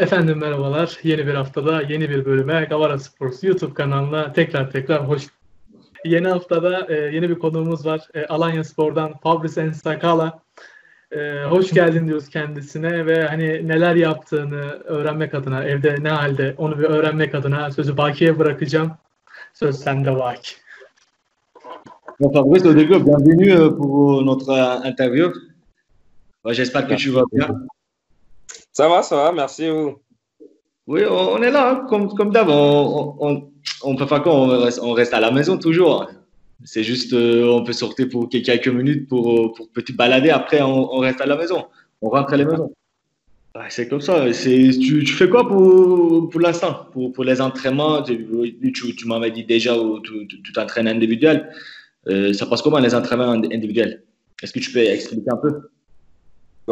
Efendim 0.00 0.38
merhabalar. 0.38 0.98
Yeni 1.02 1.26
bir 1.26 1.34
haftada 1.34 1.82
yeni 1.82 2.10
bir 2.10 2.24
bölüme 2.24 2.66
Gavara 2.70 2.98
Sports 2.98 3.44
YouTube 3.44 3.74
kanalına 3.74 4.32
tekrar 4.32 4.70
tekrar 4.70 5.08
hoş 5.08 5.26
Yeni 6.04 6.28
haftada 6.28 6.86
e, 6.88 6.94
yeni 6.94 7.28
bir 7.28 7.38
konuğumuz 7.38 7.86
var. 7.86 8.08
E, 8.14 8.26
Alanya 8.26 8.64
Spor'dan 8.64 9.14
Fabrice 9.22 9.60
Ensakala. 9.60 10.42
E, 11.12 11.44
hoş 11.44 11.70
geldin 11.70 12.06
diyoruz 12.06 12.28
kendisine 12.28 13.06
ve 13.06 13.26
hani 13.26 13.68
neler 13.68 13.94
yaptığını 13.94 14.62
öğrenmek 14.84 15.34
adına, 15.34 15.64
evde 15.64 15.96
ne 16.00 16.08
halde 16.08 16.54
onu 16.58 16.78
bir 16.78 16.84
öğrenmek 16.84 17.34
adına 17.34 17.70
sözü 17.70 17.96
Baki'ye 17.96 18.38
bırakacağım. 18.38 18.90
Söz 19.54 19.80
sende 19.80 20.16
Baki. 20.16 20.50
Fabrice, 22.34 22.68
au 22.68 22.74
début, 22.74 23.06
bienvenue 23.06 23.52
euh, 23.52 23.76
pour 23.76 24.26
notre 24.26 24.50
euh, 24.50 24.90
interview. 24.90 25.32
J'espère 26.44 26.88
que 26.88 26.96
tu 26.96 27.14
vas 27.14 27.24
bien. 27.32 27.66
Ça 28.72 28.88
va, 28.88 29.02
ça 29.02 29.16
va, 29.16 29.32
merci 29.32 29.68
vous. 29.68 29.98
Oui, 30.86 31.02
on 31.08 31.40
est 31.42 31.50
là, 31.50 31.70
hein, 31.70 31.86
comme, 31.88 32.08
comme 32.14 32.32
d'hab. 32.32 32.48
On, 32.48 33.48
on, 33.82 33.96
peut 33.96 34.06
faire 34.06 34.22
quoi 34.22 34.34
on 34.34 34.92
reste, 34.92 35.14
à 35.14 35.20
la 35.20 35.30
maison 35.30 35.56
toujours. 35.56 36.08
C'est 36.64 36.82
juste, 36.82 37.12
euh, 37.12 37.46
on 37.48 37.64
peut 37.64 37.72
sortir 37.72 38.08
pour 38.08 38.28
quelques 38.28 38.68
minutes 38.68 39.08
pour, 39.08 39.30
euh, 39.32 39.52
pour 39.52 39.68
peut-être 39.70 39.96
balader. 39.96 40.30
Après, 40.30 40.60
on, 40.62 40.98
reste 40.98 41.20
à 41.20 41.26
la 41.26 41.36
maison. 41.36 41.64
On 42.02 42.08
rentre 42.08 42.34
à 42.34 42.36
la 42.36 42.44
maison. 42.44 42.72
C'est 43.68 43.88
comme 43.88 44.00
ça. 44.00 44.26
Tu, 44.32 45.04
tu 45.04 45.12
fais 45.12 45.28
quoi 45.28 45.46
pour, 45.46 46.28
pour 46.28 46.40
l'instant? 46.40 46.86
Pour, 46.92 47.12
pour 47.12 47.24
les 47.24 47.40
entraînements 47.40 48.02
Tu, 48.02 48.26
tu, 48.72 49.06
m'avais 49.06 49.30
dit 49.30 49.44
déjà 49.44 49.74
tu 50.04 50.26
tu- 50.28 50.52
t'entraînes 50.52 50.88
individuel. 50.88 51.50
Euh, 52.08 52.32
ça 52.32 52.46
passe 52.46 52.62
comment 52.62 52.78
les 52.78 52.94
entraînements 52.94 53.32
ind- 53.34 53.52
individuels? 53.52 54.02
Est-ce 54.42 54.52
que 54.52 54.58
tu 54.60 54.72
peux 54.72 54.78
expliquer 54.80 55.30
un 55.30 55.36
peu? 55.36 55.68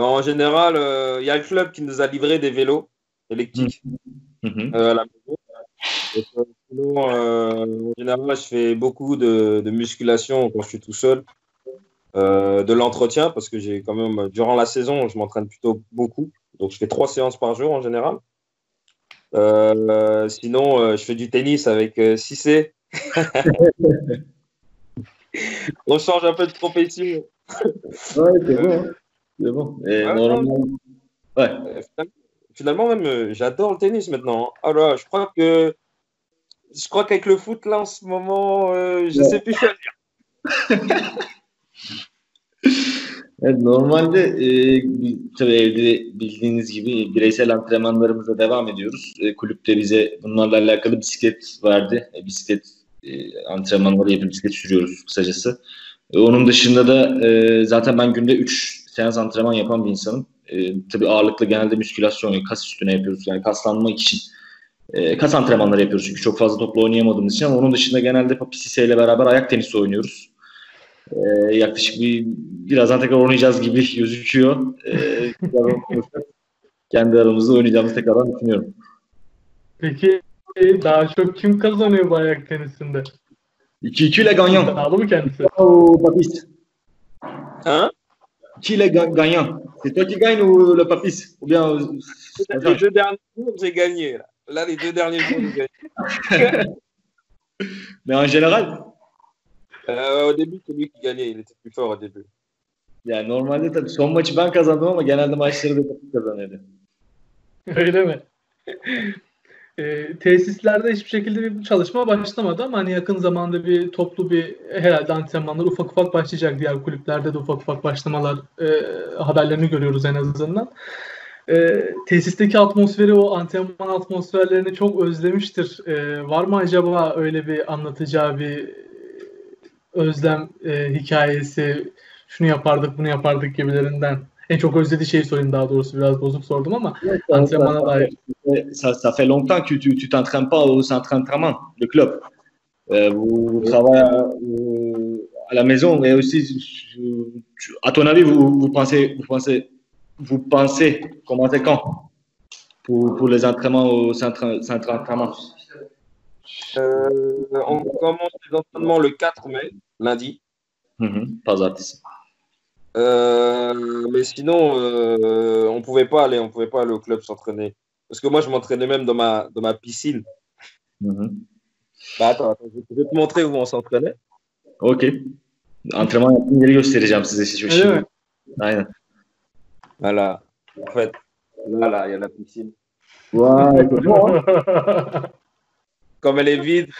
En 0.04 0.22
général, 0.22 0.76
euh, 0.76 1.18
il 1.20 1.26
y 1.26 1.30
a 1.30 1.36
le 1.36 1.42
club 1.42 1.72
qui 1.72 1.82
nous 1.82 2.00
a 2.00 2.06
livré 2.06 2.38
des 2.38 2.50
vélos 2.50 2.88
électriques 3.30 3.82
Mhm. 4.42 4.72
euh, 4.74 4.90
à 4.92 4.94
la 4.94 5.04
maison. 5.04 5.36
Et, 6.16 6.24
euh, 6.36 6.44
sinon, 6.68 7.10
euh, 7.10 7.90
en 7.90 7.92
général, 7.98 8.36
je 8.36 8.42
fais 8.42 8.74
beaucoup 8.74 9.16
de, 9.16 9.60
de 9.64 9.70
musculation 9.70 10.50
quand 10.50 10.62
je 10.62 10.68
suis 10.68 10.80
tout 10.80 10.92
seul. 10.92 11.24
Euh, 12.16 12.62
de 12.64 12.72
l'entretien, 12.72 13.30
parce 13.30 13.48
que 13.48 13.58
j'ai 13.58 13.82
quand 13.82 13.94
même, 13.94 14.28
durant 14.30 14.54
la 14.56 14.64
saison, 14.66 15.08
je 15.08 15.18
m'entraîne 15.18 15.46
plutôt 15.46 15.82
beaucoup. 15.92 16.30
Donc, 16.58 16.70
je 16.70 16.78
fais 16.78 16.88
trois 16.88 17.06
séances 17.06 17.38
par 17.38 17.54
jour 17.54 17.70
en 17.72 17.82
général. 17.82 18.16
Euh, 19.34 20.28
sinon, 20.28 20.80
euh, 20.80 20.96
je 20.96 21.04
fais 21.04 21.14
du 21.14 21.28
tennis 21.28 21.66
avec 21.66 21.98
euh, 21.98 22.16
Cissé. 22.16 22.72
On 25.86 25.98
change 25.98 26.24
un 26.24 26.32
peu 26.32 26.46
de 26.46 26.52
profession. 26.52 27.24
Ouais, 28.16 28.32
c'est 28.46 28.62
bon. 28.62 28.86
C'est 29.40 29.50
bon. 29.52 29.76
Et 29.86 30.04
Ouais, 30.04 30.14
normalement- 30.14 30.68
ouais. 31.36 31.50
Euh, 31.98 32.04
finalement- 32.54 32.88
même, 32.88 33.04
euh, 33.06 33.34
j'adore 33.34 33.72
le 33.72 33.78
tennis 33.78 34.08
maintenant. 34.08 34.52
Ah 34.62 34.72
là, 34.72 34.96
je 34.96 35.04
crois 35.04 35.32
que 35.36 35.74
je 36.74 36.88
crois 36.88 37.04
qu'avec 37.04 37.26
le 37.26 37.36
foot 37.36 37.64
là 37.66 37.80
en 37.80 37.86
ce 37.86 38.04
moment, 38.04 38.72
euh, 38.74 39.08
je 39.10 39.18
Ouais. 39.20 39.24
sais 39.28 39.40
plus 39.40 39.54
choisir. 39.54 39.92
Evet, 43.42 43.62
normalde 43.62 44.18
e, 44.20 44.82
bi- 44.84 45.18
tabii 45.38 45.52
evde 45.54 46.20
bildiğiniz 46.20 46.72
gibi 46.72 47.14
bireysel 47.14 47.54
antrenmanlarımıza 47.54 48.38
devam 48.38 48.68
ediyoruz. 48.68 49.14
E, 49.20 49.36
kulüpte 49.36 49.76
bize 49.76 50.18
bunlarla 50.22 50.56
alakalı 50.56 51.00
bisiklet 51.00 51.58
verdi. 51.64 52.10
E, 52.22 52.26
bisiklet 52.26 52.66
e, 53.02 53.10
antrenmanları 53.44 54.12
yapıp 54.12 54.30
bisiklet 54.30 54.54
sürüyoruz 54.54 55.04
kısacası. 55.04 55.60
E, 56.12 56.18
onun 56.18 56.46
dışında 56.46 56.88
da 56.88 57.26
e, 57.28 57.64
zaten 57.64 57.98
ben 57.98 58.12
günde 58.12 58.36
3 58.36 58.77
seans 58.98 59.18
antrenman 59.18 59.52
yapan 59.52 59.84
bir 59.84 59.90
insanım. 59.90 60.26
E, 60.48 60.88
tabii 60.92 61.08
ağırlıklı 61.08 61.46
genelde 61.46 61.76
müskülasyon, 61.76 62.44
kas 62.44 62.66
üstüne 62.66 62.92
yapıyoruz. 62.92 63.26
Yani 63.26 63.42
kaslanmak 63.42 64.00
için 64.00 64.18
e, 64.92 65.18
kas 65.18 65.34
antrenmanları 65.34 65.80
yapıyoruz. 65.80 66.06
Çünkü 66.06 66.20
çok 66.20 66.38
fazla 66.38 66.58
topla 66.58 66.82
oynayamadığımız 66.82 67.34
için 67.34 67.46
ama 67.46 67.56
onun 67.56 67.72
dışında 67.72 68.00
genelde 68.00 68.38
Papi 68.38 68.58
Cisse 68.58 68.84
ile 68.84 68.96
beraber 68.96 69.26
ayak 69.26 69.50
tenisi 69.50 69.78
oynuyoruz. 69.78 70.30
Ee, 71.12 71.54
yaklaşık 71.56 72.00
bir 72.00 72.24
birazdan 72.70 73.00
tekrar 73.00 73.16
oynayacağız 73.16 73.60
gibi 73.60 73.96
gözüküyor. 73.96 74.56
Konuşacağız. 75.86 76.26
Kendi 76.90 77.20
aramızda 77.20 77.52
oynayacağımızı 77.52 77.94
tekrardan 77.94 78.34
düşünüyorum. 78.34 78.74
Peki 79.78 80.22
e, 80.56 80.82
daha 80.82 81.08
çok 81.08 81.36
kim 81.36 81.58
kazanıyor 81.58 82.10
bu 82.10 82.16
ayak 82.16 82.48
tenisinde? 82.48 83.02
2-2 83.82 84.22
ile 84.22 84.32
Ganyan. 84.32 84.64
İddialı 84.64 84.98
mı 84.98 85.06
kendisi? 85.06 85.44
Oh, 85.56 86.02
Papis. 86.02 86.46
Hein 87.64 87.90
2 88.62 88.74
ile 88.74 88.86
Ga- 88.88 89.06
Ganyan. 89.14 89.62
C'est 89.82 89.92
toi 89.94 90.04
qui 90.04 90.16
gagne 90.16 90.40
ou 90.42 90.74
le 90.74 90.84
Papis 90.88 91.36
Ou 91.40 91.46
bien... 91.46 91.62
euh, 91.70 91.78
Les 92.64 92.74
deux 92.76 92.90
derniers 92.90 93.18
jours, 93.36 93.54
j'ai 93.60 93.72
gagné. 93.72 94.18
Là, 94.18 94.26
Là, 94.48 94.64
les 94.66 94.76
deux 94.76 94.92
derniers 94.92 95.18
jours, 95.20 95.38
j'ai 95.40 95.52
gagné. 95.52 96.64
Mais 98.06 98.14
en 98.16 98.26
général, 98.26 98.84
Euh, 99.88 100.28
au 100.28 100.32
début, 100.34 100.60
c'est 100.66 100.74
lui 100.74 100.90
qui 100.90 101.00
gagnait. 101.00 101.30
Il 101.30 101.38
était 101.40 101.54
plus 101.62 101.72
fort 101.72 101.90
au 101.90 101.96
début. 101.96 102.24
yani 103.04 103.28
normalde 103.28 103.72
tabii 103.72 103.88
son 103.90 104.08
maçı 104.12 104.36
ben 104.36 104.50
kazandım 104.52 104.88
ama 104.88 105.02
genelde 105.02 105.36
maçları 105.36 105.76
da 105.76 105.88
Papis 105.88 106.12
kazanıyordu. 106.12 106.60
Öyle 107.76 108.04
mi? 108.04 108.20
E, 109.78 110.16
tesislerde 110.16 110.92
hiçbir 110.92 111.08
şekilde 111.08 111.42
bir 111.42 111.62
çalışma 111.64 112.06
başlamadı 112.06 112.64
ama 112.64 112.78
hani 112.78 112.90
yakın 112.90 113.18
zamanda 113.18 113.66
bir 113.66 113.92
toplu 113.92 114.30
bir 114.30 114.56
herhalde 114.72 115.12
antrenmanlar 115.12 115.64
ufak 115.64 115.92
ufak 115.92 116.14
başlayacak. 116.14 116.58
Diğer 116.58 116.82
kulüplerde 116.82 117.34
de 117.34 117.38
ufak 117.38 117.56
ufak 117.56 117.84
başlamalar 117.84 118.38
e, 118.60 118.66
haberlerini 119.18 119.68
görüyoruz 119.70 120.04
en 120.04 120.14
azından. 120.14 120.70
E, 121.48 121.88
tesisteki 122.06 122.58
atmosferi 122.58 123.14
o 123.14 123.36
antrenman 123.36 123.88
atmosferlerini 123.88 124.74
çok 124.74 125.02
özlemiştir. 125.02 125.80
E, 125.86 126.22
var 126.22 126.44
mı 126.44 126.56
acaba 126.56 127.14
öyle 127.16 127.46
bir 127.46 127.72
anlatacağı 127.72 128.38
bir 128.38 128.70
özlem 129.92 130.48
e, 130.64 130.94
hikayesi 130.94 131.92
şunu 132.28 132.48
yapardık 132.48 132.98
bunu 132.98 133.08
yapardık 133.08 133.56
gibilerinden. 133.56 134.18
En 134.48 134.58
çok 134.58 134.76
özlediği 134.76 135.06
şeyi 135.06 135.24
sorayım 135.24 135.52
daha 135.52 135.68
doğrusu 135.68 135.96
biraz 135.96 136.20
bozuk 136.20 136.44
sordum 136.44 136.74
ama 136.74 136.94
antrenmana 137.32 137.86
dair. 137.86 138.10
ça, 138.72 138.94
ça 138.94 139.12
fait 139.12 139.28
longtemps 139.28 139.62
que 139.62 139.78
tu 139.78 139.96
tu 139.96 140.08
t'entraînes 140.08 140.48
pas 140.48 140.64
au 140.64 140.82
centre 140.82 141.10
d'entraînement, 141.10 141.54
le 141.80 141.86
club. 141.86 142.20
Euh, 142.90 143.10
vous, 143.10 143.48
vous 143.52 143.60
travaillez 143.60 144.02
à, 144.02 144.28
à 145.50 145.54
la 145.54 145.64
maison 145.64 146.04
et 146.04 146.14
aussi, 146.14 146.38
à 147.82 147.92
ton 147.92 148.06
avis, 148.06 148.22
vous, 148.22 148.60
vous 148.60 148.70
pensez, 148.70 149.14
vous 149.18 149.26
pensez, 149.26 149.68
vous 150.18 150.38
pensez 150.38 151.00
commencer 151.26 151.62
quand 151.62 152.10
pour, 152.84 153.16
pour 153.16 153.28
les 153.28 153.44
entraînements 153.44 153.90
au 153.90 154.14
centre, 154.14 154.60
centre 154.62 154.86
d'entraînement? 154.86 155.32
Euh, 156.78 157.44
on 157.66 157.84
commence 157.84 158.34
les 158.50 158.58
entraînements 158.58 158.98
le 158.98 159.10
4 159.10 159.48
mai, 159.48 159.70
lundi. 160.00 160.40
Hı 161.00 161.06
hı, 161.06 161.26
Pazartesi. 161.44 162.02
Euh, 162.98 164.08
mais 164.12 164.24
sinon, 164.24 164.78
euh, 164.78 165.68
on 165.68 165.80
pouvait 165.82 166.08
pas 166.08 166.24
aller, 166.24 166.38
on 166.38 166.50
pouvait 166.50 166.66
pas 166.66 166.82
aller 166.82 166.92
au 166.92 166.98
club 167.00 167.20
s'entraîner. 167.20 167.74
Parce 168.08 168.20
que 168.20 168.28
moi, 168.28 168.40
je 168.40 168.50
m'entraînais 168.50 168.86
même 168.86 169.04
dans 169.04 169.14
ma, 169.14 169.48
dans 169.54 169.60
ma 169.60 169.74
piscine. 169.74 170.24
Hı. 171.02 171.30
Bah, 172.18 172.28
attends, 172.28 172.50
attends, 172.50 172.70
je 172.90 172.94
vais 172.96 173.04
te 173.04 173.14
montrer 173.14 173.44
où 173.44 173.54
on 173.54 173.64
s'entraînait. 173.64 174.14
Okey. 174.80 175.22
Antrenman 175.94 176.32
yaptığım 176.32 176.62
yeri 176.62 176.72
göstereceğim 176.72 177.24
size 177.24 177.46
şimdi. 177.46 177.74
Öyle 177.74 178.00
mi? 178.00 178.04
Aynen. 178.60 178.86
Voilà. 180.00 180.40
En 180.86 180.92
fait, 180.92 181.12
là, 181.68 181.88
là, 181.88 182.06
il 182.08 182.12
y 182.12 182.14
a 182.14 182.18
la 182.18 182.28
piscine. 182.28 182.72
Bon, 183.32 183.46
hein? 183.46 183.74
Comme 186.20 186.38
elle 186.38 186.48
est 186.48 186.60
vide, 186.60 186.90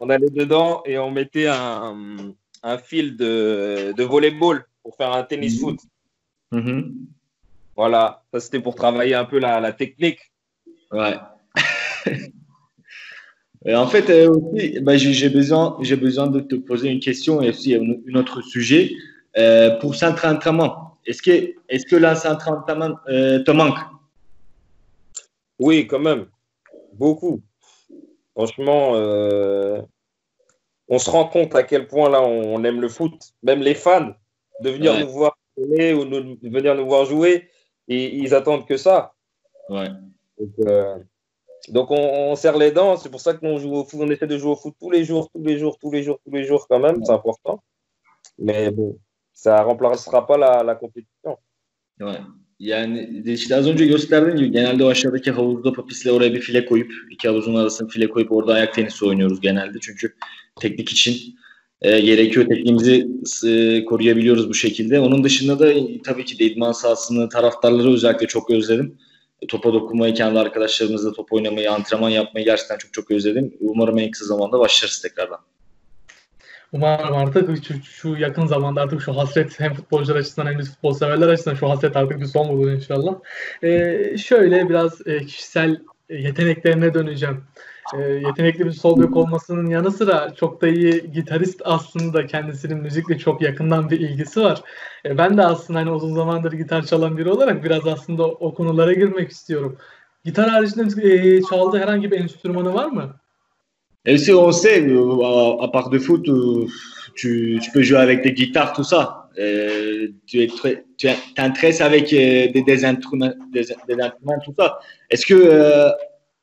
on 0.00 0.10
allait 0.10 0.30
dedans 0.30 0.82
et 0.84 0.98
on 0.98 1.10
mettait 1.10 1.48
un, 1.48 2.34
un 2.62 2.78
fil 2.78 3.16
de, 3.16 3.92
de 3.96 4.04
volleyball 4.04 4.64
pour 4.88 4.96
faire 4.96 5.12
un 5.12 5.22
tennis 5.22 5.60
foot. 5.60 5.78
Hı 6.50 6.60
hı. 6.60 6.94
Voilà. 7.76 8.22
Ça, 8.32 8.40
c'était 8.40 8.58
pour 8.58 8.74
travailler 8.74 9.14
un 9.14 9.26
peu 9.26 9.38
la, 9.38 9.60
la 9.60 9.72
technique. 9.72 10.20
Ouais. 10.90 11.14
Et 13.66 13.74
en 13.74 13.86
fait, 13.86 14.08
euh, 14.08 14.30
aussi, 14.30 14.80
bah, 14.80 14.96
j'ai 14.96 15.28
besoin, 15.28 15.76
j'ai 15.82 15.96
besoin 15.96 16.26
de 16.28 16.40
te 16.40 16.54
poser 16.54 16.88
une 16.88 17.00
question 17.00 17.42
et 17.42 17.50
aussi 17.50 17.74
un, 17.74 17.82
un 17.82 18.14
autre 18.14 18.40
sujet. 18.40 18.92
Euh, 19.36 19.78
pour 19.78 19.94
centre 19.94 20.26
d'entraînement, 20.26 20.96
est-ce 21.04 21.20
que, 21.20 21.52
est-ce 21.68 21.84
que 21.84 21.96
là, 21.96 22.14
centre 22.14 22.50
d'entraînement 22.50 22.96
euh, 23.10 23.40
te 23.40 23.50
manque? 23.50 23.80
Oui, 25.58 25.86
quand 25.86 25.98
même. 25.98 26.28
Beaucoup. 26.94 27.42
Franchement, 28.34 28.92
on 30.88 30.98
se 30.98 31.10
rend 31.10 31.26
compte 31.26 31.54
à 31.54 31.62
quel 31.62 31.88
point 31.88 32.08
là 32.08 32.22
on 32.22 32.64
aime 32.64 32.80
le 32.80 32.88
foot. 32.88 33.12
Même 33.42 33.60
les 33.60 33.74
fans, 33.74 34.14
de 34.64 34.70
venir 34.70 34.92
Ouais. 34.92 35.04
nous 35.04 35.10
voir 35.12 35.36
jouer 35.56 35.92
ou 35.94 36.04
nous- 36.04 36.36
de 36.42 36.48
venir 36.48 36.74
nous 36.74 36.86
voir 36.86 37.04
jouer, 37.04 37.48
et, 37.88 38.16
ils 38.16 38.34
attendent 38.34 38.66
que 38.66 38.76
ça. 38.76 39.12
Ouais. 39.68 39.88
Donc, 40.38 40.54
euh, 40.66 40.96
donc 41.68 41.90
on, 41.90 42.30
on 42.30 42.36
serre 42.36 42.56
les 42.58 42.70
dents. 42.72 42.96
C'est 42.96 43.10
pour 43.10 43.20
ça 43.20 43.34
que 43.34 43.44
nous 43.44 43.52
on 43.54 43.58
joue 43.58 43.74
au 43.74 43.84
foot. 43.84 44.00
On 44.02 44.10
essaie 44.10 44.26
de 44.26 44.38
jouer 44.38 44.52
au 44.52 44.56
foot 44.56 44.74
tous 44.80 44.90
les 44.90 45.04
jours, 45.04 45.28
tous 45.34 45.42
les 45.42 45.58
jours, 45.58 45.76
tous 45.80 45.90
les 45.90 46.02
jours, 46.02 46.18
tous 46.24 46.32
les 46.36 46.44
jours 46.44 46.66
quand 46.68 46.78
même. 46.78 47.04
C'est 47.04 47.12
important. 47.12 47.60
Mais 48.38 48.70
bon, 48.70 48.98
ça 49.32 49.62
remplacera 49.62 50.26
pas 50.26 50.38
la, 50.38 50.62
la 50.62 50.74
compétition. 50.74 51.36
Ouais. 52.00 52.20
Yani 52.60 53.22
işte 53.26 53.56
az 53.56 53.68
önce 53.68 53.86
gösterdiğim 53.86 54.36
gibi 54.38 54.50
genelde 54.50 54.84
o 54.84 54.88
aşağıdaki 54.88 55.30
havuzda 55.30 55.72
papisle 55.72 56.12
oraya 56.12 56.34
bir 56.34 56.40
file 56.40 56.64
koyup 56.66 56.92
iki 57.10 57.28
havuzun 57.28 57.54
arasına 57.54 57.88
file 57.88 58.08
koyup 58.10 58.32
orada 58.32 58.52
ayak 58.52 58.74
tenisi 58.74 59.04
oynuyoruz 59.04 59.40
genelde. 59.40 59.78
Çünkü 59.80 60.14
teknik 60.60 60.88
için 60.90 61.14
e, 61.82 62.00
gerekiyor. 62.00 62.46
Tekniğimizi 62.46 63.08
e, 63.46 63.84
koruyabiliyoruz 63.84 64.48
bu 64.48 64.54
şekilde. 64.54 65.00
Onun 65.00 65.24
dışında 65.24 65.58
da 65.58 65.72
tabii 66.04 66.24
ki 66.24 66.38
de 66.38 66.44
idman 66.44 66.72
sahasını, 66.72 67.28
taraftarları 67.28 67.92
özellikle 67.92 68.26
çok 68.26 68.50
özledim. 68.50 68.98
Topa 69.48 69.72
dokunmayı, 69.72 70.14
kendi 70.14 70.38
arkadaşlarımızla 70.38 71.12
top 71.12 71.32
oynamayı, 71.32 71.72
antrenman 71.72 72.10
yapmayı 72.10 72.46
gerçekten 72.46 72.78
çok 72.78 72.92
çok 72.92 73.10
özledim. 73.10 73.54
Umarım 73.60 73.98
en 73.98 74.10
kısa 74.10 74.24
zamanda 74.24 74.58
başlarız 74.58 75.02
tekrardan. 75.02 75.38
Umarım 76.72 77.16
artık 77.16 77.64
şu, 77.64 77.74
şu 77.82 78.16
yakın 78.16 78.46
zamanda 78.46 78.80
artık 78.80 79.02
şu 79.02 79.16
hasret 79.16 79.60
hem 79.60 79.74
futbolcular 79.74 80.16
açısından 80.16 80.46
hem 80.46 80.58
de 80.58 80.62
futbol 80.62 80.94
severler 80.94 81.28
açısından 81.28 81.56
şu 81.56 81.70
hasret 81.70 81.96
artık 81.96 82.20
bir 82.20 82.26
son 82.26 82.48
bulur 82.48 82.70
inşallah. 82.70 83.14
Ee, 83.62 84.16
şöyle 84.18 84.68
biraz 84.68 85.06
e, 85.06 85.26
kişisel 85.26 85.80
yeteneklerine 86.10 86.94
döneceğim. 86.94 87.44
E, 87.98 88.00
yetenekli 88.02 88.66
bir 88.66 88.72
sol 88.72 89.02
bek 89.02 89.16
olmasının 89.16 89.70
yanı 89.70 89.90
sıra 89.90 90.34
çok 90.34 90.62
da 90.62 90.68
iyi 90.68 91.12
gitarist 91.12 91.62
aslında 91.64 92.26
kendisinin 92.26 92.78
müzikle 92.78 93.18
çok 93.18 93.42
yakından 93.42 93.90
bir 93.90 94.00
ilgisi 94.00 94.40
var. 94.40 94.62
E, 95.04 95.18
ben 95.18 95.36
de 95.36 95.44
aslında 95.44 95.78
hani 95.78 95.90
uzun 95.90 96.14
zamandır 96.14 96.52
gitar 96.52 96.86
çalan 96.86 97.18
biri 97.18 97.30
olarak 97.30 97.64
biraz 97.64 97.86
aslında 97.86 98.26
o, 98.26 98.36
o 98.40 98.54
konulara 98.54 98.92
girmek 98.92 99.30
istiyorum. 99.30 99.76
Gitar 100.24 100.48
haricinde 100.48 101.08
e, 101.12 101.42
çaldığı 101.42 101.78
herhangi 101.78 102.10
bir 102.10 102.20
enstrümanı 102.20 102.74
var 102.74 102.86
mı? 102.86 103.14
Et 104.08 104.16
si 104.16 104.32
on 104.32 104.52
sait, 104.52 104.80
euh, 104.80 105.60
à 105.60 105.68
part 105.68 105.90
de 105.90 105.98
foot, 105.98 106.26
euh, 106.28 106.66
tu, 107.14 107.58
tu 107.62 107.70
peux 107.72 107.82
jouer 107.82 107.98
avec 107.98 108.22
des 108.22 108.32
guitares, 108.32 108.72
tout 108.72 108.84
ça. 108.84 109.17
Euh, 109.38 110.08
tu 110.26 110.42
es 110.42 110.48
tu 110.96 111.08
t'intéresses 111.36 111.80
avec 111.80 112.12
euh, 112.12 112.50
des, 112.50 112.62
des, 112.62 112.84
instruments, 112.84 113.32
des, 113.52 113.66
des, 113.86 114.00
instruments, 114.00 114.38
tout 114.44 114.54
ça. 114.58 114.80
Est-ce 115.10 115.26
que, 115.26 115.34
euh, 115.34 115.90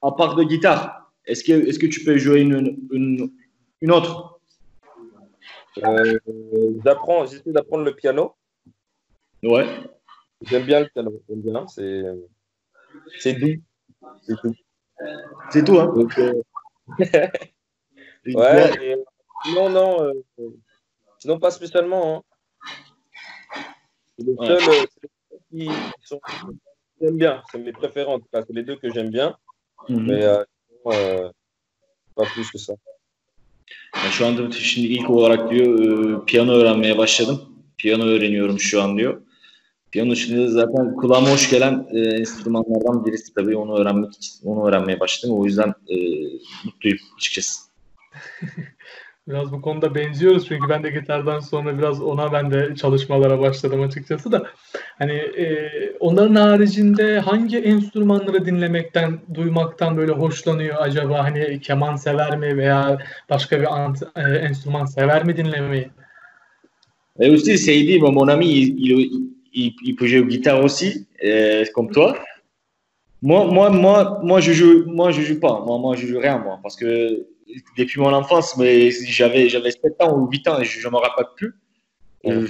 à 0.01 0.11
part 0.11 0.35
de 0.35 0.43
guitare, 0.43 1.11
est-ce 1.25 1.43
que, 1.43 1.67
est-ce 1.67 1.79
que 1.79 1.87
tu 1.87 2.03
peux 2.03 2.17
jouer 2.17 2.41
une, 2.41 2.77
une, 2.91 3.31
une 3.81 3.91
autre? 3.91 4.39
Euh, 5.83 6.17
J'apprends, 6.85 7.25
j'essaie 7.25 7.51
d'apprendre 7.51 7.83
le 7.83 7.95
piano. 7.95 8.35
Ouais. 9.43 9.65
J'aime 10.43 10.65
bien 10.65 10.79
le 10.81 10.87
piano. 10.87 11.21
J'aime 11.27 11.41
bien. 11.41 11.67
C'est, 11.67 12.03
c'est 13.19 13.33
doux. 13.33 13.61
C'est 14.21 14.35
tout. 14.41 14.55
C'est 15.49 15.63
tout, 15.65 15.79
hein. 15.79 15.91
Donc, 15.93 16.17
ouais, 18.25 18.71
et, 18.81 18.95
non, 19.53 19.69
non. 19.69 20.13
Sinon, 21.19 21.39
pas 21.39 21.51
spécialement. 21.51 22.17
Hein. 22.17 22.34
Les 24.17 24.33
ouais. 24.33 24.59
seuls 24.59 24.73
euh, 24.73 25.37
qui 25.49 25.69
sont. 26.03 26.21
J'aime 27.01 27.17
bien, 27.17 27.43
c'est 27.51 27.57
mes 27.57 27.73
préférés 27.73 28.11
en 28.15 28.19
tout 28.19 28.27
cas. 28.31 28.43
C'est 28.45 28.53
les 28.53 28.63
deux 28.63 28.77
que 28.77 28.89
j'aime 28.93 29.09
bien. 29.09 29.35
Mm 29.89 29.95
-hmm. 29.95 30.05
Mais 30.07 30.23
euh, 30.23 31.29
pas 32.15 32.27
plus 32.33 32.51
que 32.51 32.57
ça. 32.57 32.73
Yani 33.95 34.11
şu 34.11 34.25
anda 34.25 34.51
şimdi 34.51 34.87
ilk 34.87 35.09
olarak 35.09 35.51
diyor 35.51 36.25
piyano 36.25 36.51
öğrenmeye 36.51 36.97
başladım. 36.97 37.41
Piyano 37.77 38.05
öğreniyorum 38.05 38.59
şu 38.59 38.81
an 38.83 38.97
diyor. 38.97 39.21
Piyano 39.91 40.15
şimdi 40.15 40.47
zaten 40.47 40.95
kulağıma 40.95 41.31
hoş 41.31 41.49
gelen 41.49 41.87
e, 41.91 41.99
enstrümanlardan 41.99 43.05
birisi 43.05 43.33
tabii 43.33 43.57
onu 43.57 43.77
öğrenmek 43.79 44.13
için 44.15 44.31
onu 44.43 44.67
öğrenmeye 44.67 44.99
başladım. 44.99 45.37
O 45.39 45.45
yüzden 45.45 45.73
e, 45.89 45.95
mutluyum 46.65 46.99
açıkçası. 47.17 47.61
biraz 49.27 49.51
bu 49.51 49.61
konuda 49.61 49.95
benziyoruz 49.95 50.47
çünkü 50.47 50.69
ben 50.69 50.83
de 50.83 50.89
gitardan 50.89 51.39
sonra 51.39 51.77
biraz 51.77 52.01
ona 52.01 52.33
ben 52.33 52.51
de 52.51 52.75
çalışmalara 52.75 53.39
başladım 53.39 53.81
açıkçası 53.81 54.31
da. 54.31 54.47
Hani 54.99 55.13
e, 55.13 55.69
onların 55.99 56.35
haricinde 56.35 57.19
hangi 57.19 57.57
enstrümanları 57.57 58.45
dinlemekten, 58.45 59.19
duymaktan 59.33 59.97
böyle 59.97 60.11
hoşlanıyor 60.11 60.75
acaba? 60.79 61.23
Hani 61.23 61.61
keman 61.61 61.95
sever 61.95 62.37
mi 62.37 62.57
veya 62.57 62.97
başka 63.29 63.61
bir 63.61 63.79
ant, 63.79 64.03
e, 64.15 64.21
enstrüman 64.21 64.85
sever 64.85 65.25
mi 65.25 65.37
dinlemeyi? 65.37 65.89
Et 67.19 67.29
aussi, 67.29 67.57
Seydi, 67.57 67.99
mon 67.99 68.27
ami, 68.27 68.45
il, 68.45 68.75
il, 69.53 69.73
il, 69.85 69.95
peut 69.95 70.07
jouer 70.07 70.27
guitare 70.27 70.61
aussi, 70.63 71.07
euh, 71.23 71.63
comme 71.73 71.89
toi. 71.89 72.17
Moi, 73.21 73.45
moi, 73.45 73.69
moi, 73.69 74.19
moi, 74.21 74.41
je 74.41 74.51
joue, 74.51 74.83
moi, 74.85 75.11
je 75.11 75.21
joue 75.21 75.39
pas. 75.39 75.63
Moi, 75.65 75.77
moi, 75.77 75.95
je 75.95 76.07
joue 76.07 76.19
rien, 76.19 76.39
moi, 76.39 76.59
parce 76.61 76.75
que 76.75 77.25
depuis 77.77 77.99
mon 77.99 78.13
enfance, 78.13 78.57
mais 78.57 78.91
j'avais, 78.91 79.49
j'avais 79.49 79.71
7 79.71 80.01
ans 80.01 80.17
ou 80.17 80.27
8 80.29 80.47
ans 80.47 80.59
et 80.59 80.65
je 80.65 80.85
ne 80.87 80.91
me 80.91 80.97
rappelle 80.97 81.27
plus. 81.35 81.55
Euh, 82.25 82.47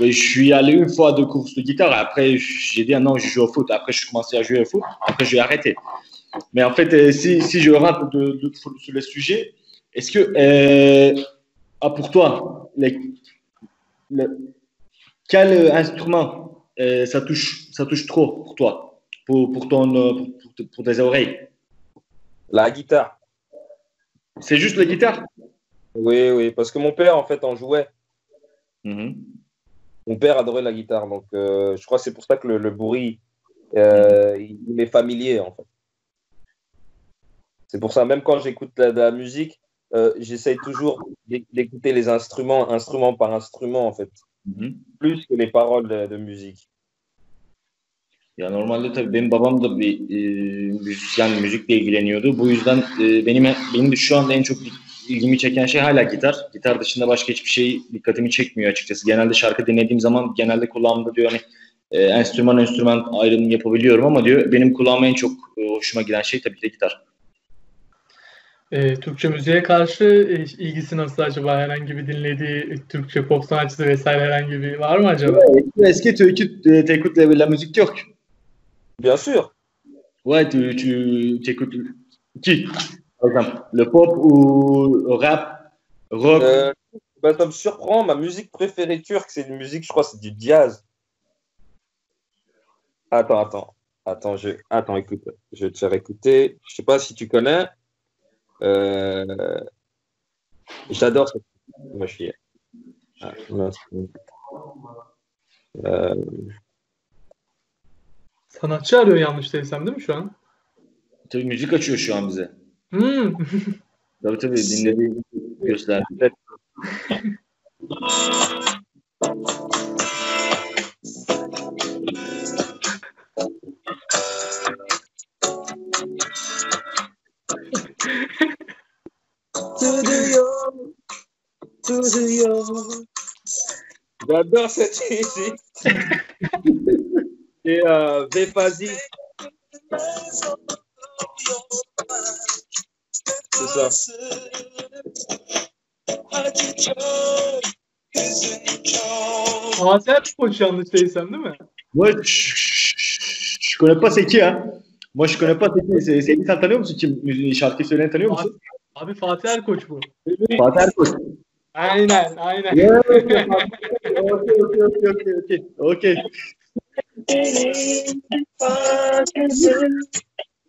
je 0.00 0.10
suis 0.10 0.52
allé 0.52 0.72
une 0.72 0.92
fois 0.92 1.10
à 1.10 1.12
deux 1.12 1.26
courses 1.26 1.54
de 1.54 1.62
guitare. 1.62 1.92
Après, 1.92 2.36
j'ai 2.38 2.84
dit 2.84 2.94
ah 2.94 3.00
non, 3.00 3.16
je 3.18 3.26
joue 3.26 3.42
au 3.42 3.52
foot. 3.52 3.70
Après, 3.70 3.92
je 3.92 4.06
commencé 4.06 4.36
à 4.36 4.42
jouer 4.42 4.60
au 4.60 4.64
foot. 4.64 4.82
Après, 5.06 5.24
j'ai 5.24 5.38
arrêté. 5.38 5.76
Mais 6.52 6.62
en 6.62 6.72
fait, 6.72 6.92
euh, 6.92 7.12
si, 7.12 7.40
si 7.42 7.60
je 7.60 7.70
rentre 7.70 8.10
de, 8.10 8.40
de, 8.42 8.52
sur 8.54 8.92
le 8.92 9.00
sujet, 9.00 9.54
est-ce 9.92 10.10
que, 10.10 10.32
euh, 10.36 11.22
ah, 11.80 11.90
pour 11.90 12.10
toi, 12.10 12.70
les, 12.76 12.98
le, 14.10 14.54
quel 15.28 15.70
instrument 15.70 16.66
euh, 16.80 17.06
ça, 17.06 17.20
touche, 17.20 17.70
ça 17.72 17.86
touche 17.86 18.06
trop 18.06 18.42
pour 18.42 18.54
toi, 18.56 19.00
pour, 19.26 19.52
pour, 19.52 19.68
ton, 19.68 20.32
pour 20.74 20.84
tes 20.84 20.98
oreilles? 20.98 21.48
La 22.50 22.70
guitare. 22.70 23.18
C'est 24.40 24.56
juste 24.56 24.76
la 24.76 24.84
guitare 24.84 25.22
Oui, 25.94 26.30
oui, 26.30 26.50
parce 26.50 26.70
que 26.70 26.78
mon 26.78 26.92
père, 26.92 27.16
en 27.16 27.24
fait, 27.24 27.44
en 27.44 27.56
jouait. 27.56 27.88
Mm 28.84 28.92
-hmm. 28.92 29.14
Mon 30.06 30.16
père 30.16 30.36
adorait 30.38 30.62
la 30.62 30.72
guitare, 30.72 31.06
donc 31.08 31.24
euh, 31.32 31.76
je 31.78 31.84
crois 31.86 31.98
que 31.98 32.04
c'est 32.04 32.12
pour 32.12 32.24
ça 32.24 32.36
que 32.36 32.48
le, 32.48 32.58
le 32.58 32.70
bruit, 32.70 33.20
euh, 33.76 34.36
il 34.68 34.78
est 34.80 34.92
familier, 34.98 35.40
en 35.40 35.52
fait. 35.56 35.66
C'est 37.68 37.80
pour 37.80 37.92
ça, 37.92 38.04
même 38.04 38.22
quand 38.22 38.38
j'écoute 38.44 38.72
la 38.78 39.10
musique, 39.10 39.54
euh, 39.94 40.12
j'essaye 40.18 40.58
toujours 40.68 40.96
d'écouter 41.52 41.92
les 41.92 42.08
instruments, 42.08 42.70
instrument 42.70 43.14
par 43.16 43.32
instrument, 43.32 43.86
en 43.90 43.94
fait. 43.98 44.12
Mm 44.46 44.52
-hmm. 44.56 44.72
Plus 45.02 45.26
que 45.28 45.34
les 45.42 45.50
paroles 45.58 45.86
de, 45.92 45.98
de 46.12 46.18
musique. 46.30 46.62
Ya 48.38 48.50
normalde 48.50 48.92
tabii 48.92 49.12
benim 49.12 49.30
babam 49.30 49.62
da 49.62 49.78
bir 49.78 50.00
e, 50.10 50.18
müzisyen, 50.72 51.42
müzikle 51.42 51.74
ilgileniyordu. 51.74 52.38
Bu 52.38 52.48
yüzden 52.48 52.78
e, 53.00 53.26
benim 53.26 53.44
benim 53.74 53.92
de 53.92 53.96
şu 53.96 54.16
anda 54.16 54.34
en 54.34 54.42
çok 54.42 54.58
ilgimi 55.08 55.38
çeken 55.38 55.66
şey 55.66 55.80
hala 55.80 56.02
gitar. 56.02 56.36
Gitar 56.52 56.80
dışında 56.80 57.08
başka 57.08 57.32
hiçbir 57.32 57.50
şey 57.50 57.80
dikkatimi 57.92 58.30
çekmiyor 58.30 58.70
açıkçası. 58.70 59.06
Genelde 59.06 59.34
şarkı 59.34 59.66
dinlediğim 59.66 60.00
zaman 60.00 60.34
genelde 60.36 60.68
kulağımda 60.68 61.14
diyor 61.14 61.30
hani 61.30 61.40
e, 61.90 62.02
enstrüman 62.02 62.58
enstrüman 62.58 63.06
ayrımı 63.12 63.52
yapabiliyorum 63.52 64.06
ama 64.06 64.24
diyor 64.24 64.52
benim 64.52 64.72
kulağıma 64.72 65.06
en 65.06 65.14
çok 65.14 65.32
e, 65.58 65.68
hoşuma 65.68 66.02
giden 66.02 66.22
şey 66.22 66.40
tabii 66.40 66.56
ki 66.56 66.62
de 66.62 66.68
gitar. 66.68 67.00
E, 68.72 68.94
Türkçe 68.94 69.28
müziğe 69.28 69.62
karşı 69.62 70.04
e, 70.04 70.62
ilgisi 70.62 70.96
nasıl 70.96 71.22
acaba? 71.22 71.58
Herhangi 71.58 71.96
bir 71.96 72.06
dinlediği 72.06 72.58
e, 72.58 72.74
Türkçe 72.88 73.26
pop 73.26 73.44
sanatçısı 73.44 73.86
vesaire 73.86 74.20
herhangi 74.20 74.62
bir 74.62 74.78
var 74.78 74.98
mı 74.98 75.08
acaba? 75.08 75.38
Est-ce 75.78 76.02
que 76.02 76.14
tu 76.14 76.28
écoutes, 76.28 76.86
t'écoutes 76.86 77.18
la, 77.18 77.38
la 77.38 77.46
musique 77.46 77.72
turque 77.72 78.13
Bien 78.98 79.16
sûr. 79.16 79.54
Ouais, 80.24 80.48
tu, 80.48 80.74
tu 80.76 81.50
écoutes 81.50 81.74
qui? 82.42 82.66
Par 83.18 83.30
exemple, 83.30 83.62
le 83.72 83.90
pop 83.90 84.10
ou 84.16 84.94
le 84.94 85.14
rap, 85.14 85.72
rock? 86.10 86.42
Euh, 86.42 86.72
bah, 87.22 87.36
Ça 87.36 87.46
me 87.46 87.50
surprend. 87.50 88.04
Ma 88.04 88.14
musique 88.14 88.50
préférée 88.50 89.02
turque, 89.02 89.30
c'est 89.30 89.48
une 89.48 89.56
musique, 89.56 89.84
je 89.84 89.88
crois, 89.88 90.04
c'est 90.04 90.20
du 90.20 90.32
jazz. 90.38 90.84
Attends, 93.10 93.38
attends. 93.38 93.74
Attends, 94.06 94.36
je... 94.36 94.50
attends, 94.70 94.96
écoute. 94.96 95.22
Je 95.52 95.66
vais 95.66 95.72
te 95.72 95.78
faire 95.78 95.92
écouter. 95.92 96.58
Je 96.68 96.74
sais 96.74 96.82
pas 96.82 96.98
si 96.98 97.14
tu 97.14 97.28
connais. 97.28 97.66
Euh... 98.62 99.60
J'adore 100.90 101.28
cette 101.28 101.42
Moi, 101.94 102.06
je 102.06 102.14
suis. 102.14 102.32
Ah, 103.20 103.32
euh... 105.84 106.14
Sanatçı 108.64 108.98
arıyor 108.98 109.16
yanlış 109.16 109.52
değilsem 109.52 109.86
değil 109.86 109.96
mi 109.96 110.02
şu 110.02 110.14
an? 110.14 110.30
Tabii 111.30 111.44
müzik 111.44 111.72
açıyor 111.72 111.98
şu 111.98 112.14
an 112.14 112.28
bize. 112.28 112.52
Hmm. 112.90 113.32
tabii 114.22 114.38
tabii 114.38 114.56
dinlediği 114.56 115.22
gösterdi. 115.62 116.30
J'adore 134.26 134.68
cette 134.68 135.04
musique. 137.64 137.78
Et 137.78 137.86
euh, 137.86 138.26
Vefasi. 138.34 138.88
C'est 143.52 143.68
ça. 143.68 143.88
Azer 149.92 150.22
Koç 150.38 150.60
yanlış 150.60 150.92
değilsem 150.92 151.32
değil 151.32 151.42
mi? 151.42 151.52
Moi, 151.94 152.10
je, 152.22 152.54
je, 153.60 153.78
connais 153.78 154.00
pas 154.00 154.10
c'est 154.10 154.26
qui, 154.26 154.40
hein. 154.40 154.64
Moi, 155.14 155.26
je 155.26 155.38
connais 155.38 155.58
pas 155.58 155.68
c'est 155.74 155.86
qui. 155.86 156.02
C'est, 156.02 156.20
c'est 156.22 156.46
sen 156.46 156.60
tanıyor 156.60 156.78
musun? 156.78 156.96
Kim 156.96 157.54
şarkı 157.54 157.84
söyleyen 157.84 158.10
tanıyor 158.10 158.30
musun? 158.30 158.60
Abi 158.94 159.14
Fatih 159.14 159.48
Erkoç 159.48 159.88
bu. 159.88 160.00
Fatih 160.58 160.80
Erkoç. 160.80 161.08
Aynen, 161.74 162.36
aynen. 162.36 162.76
Yeah, 162.76 163.00
okay, 163.00 163.46
okay, 164.20 164.62
okay, 164.62 165.34
okay, 165.38 165.62
okay, 165.78 166.16
okay. 167.28 168.04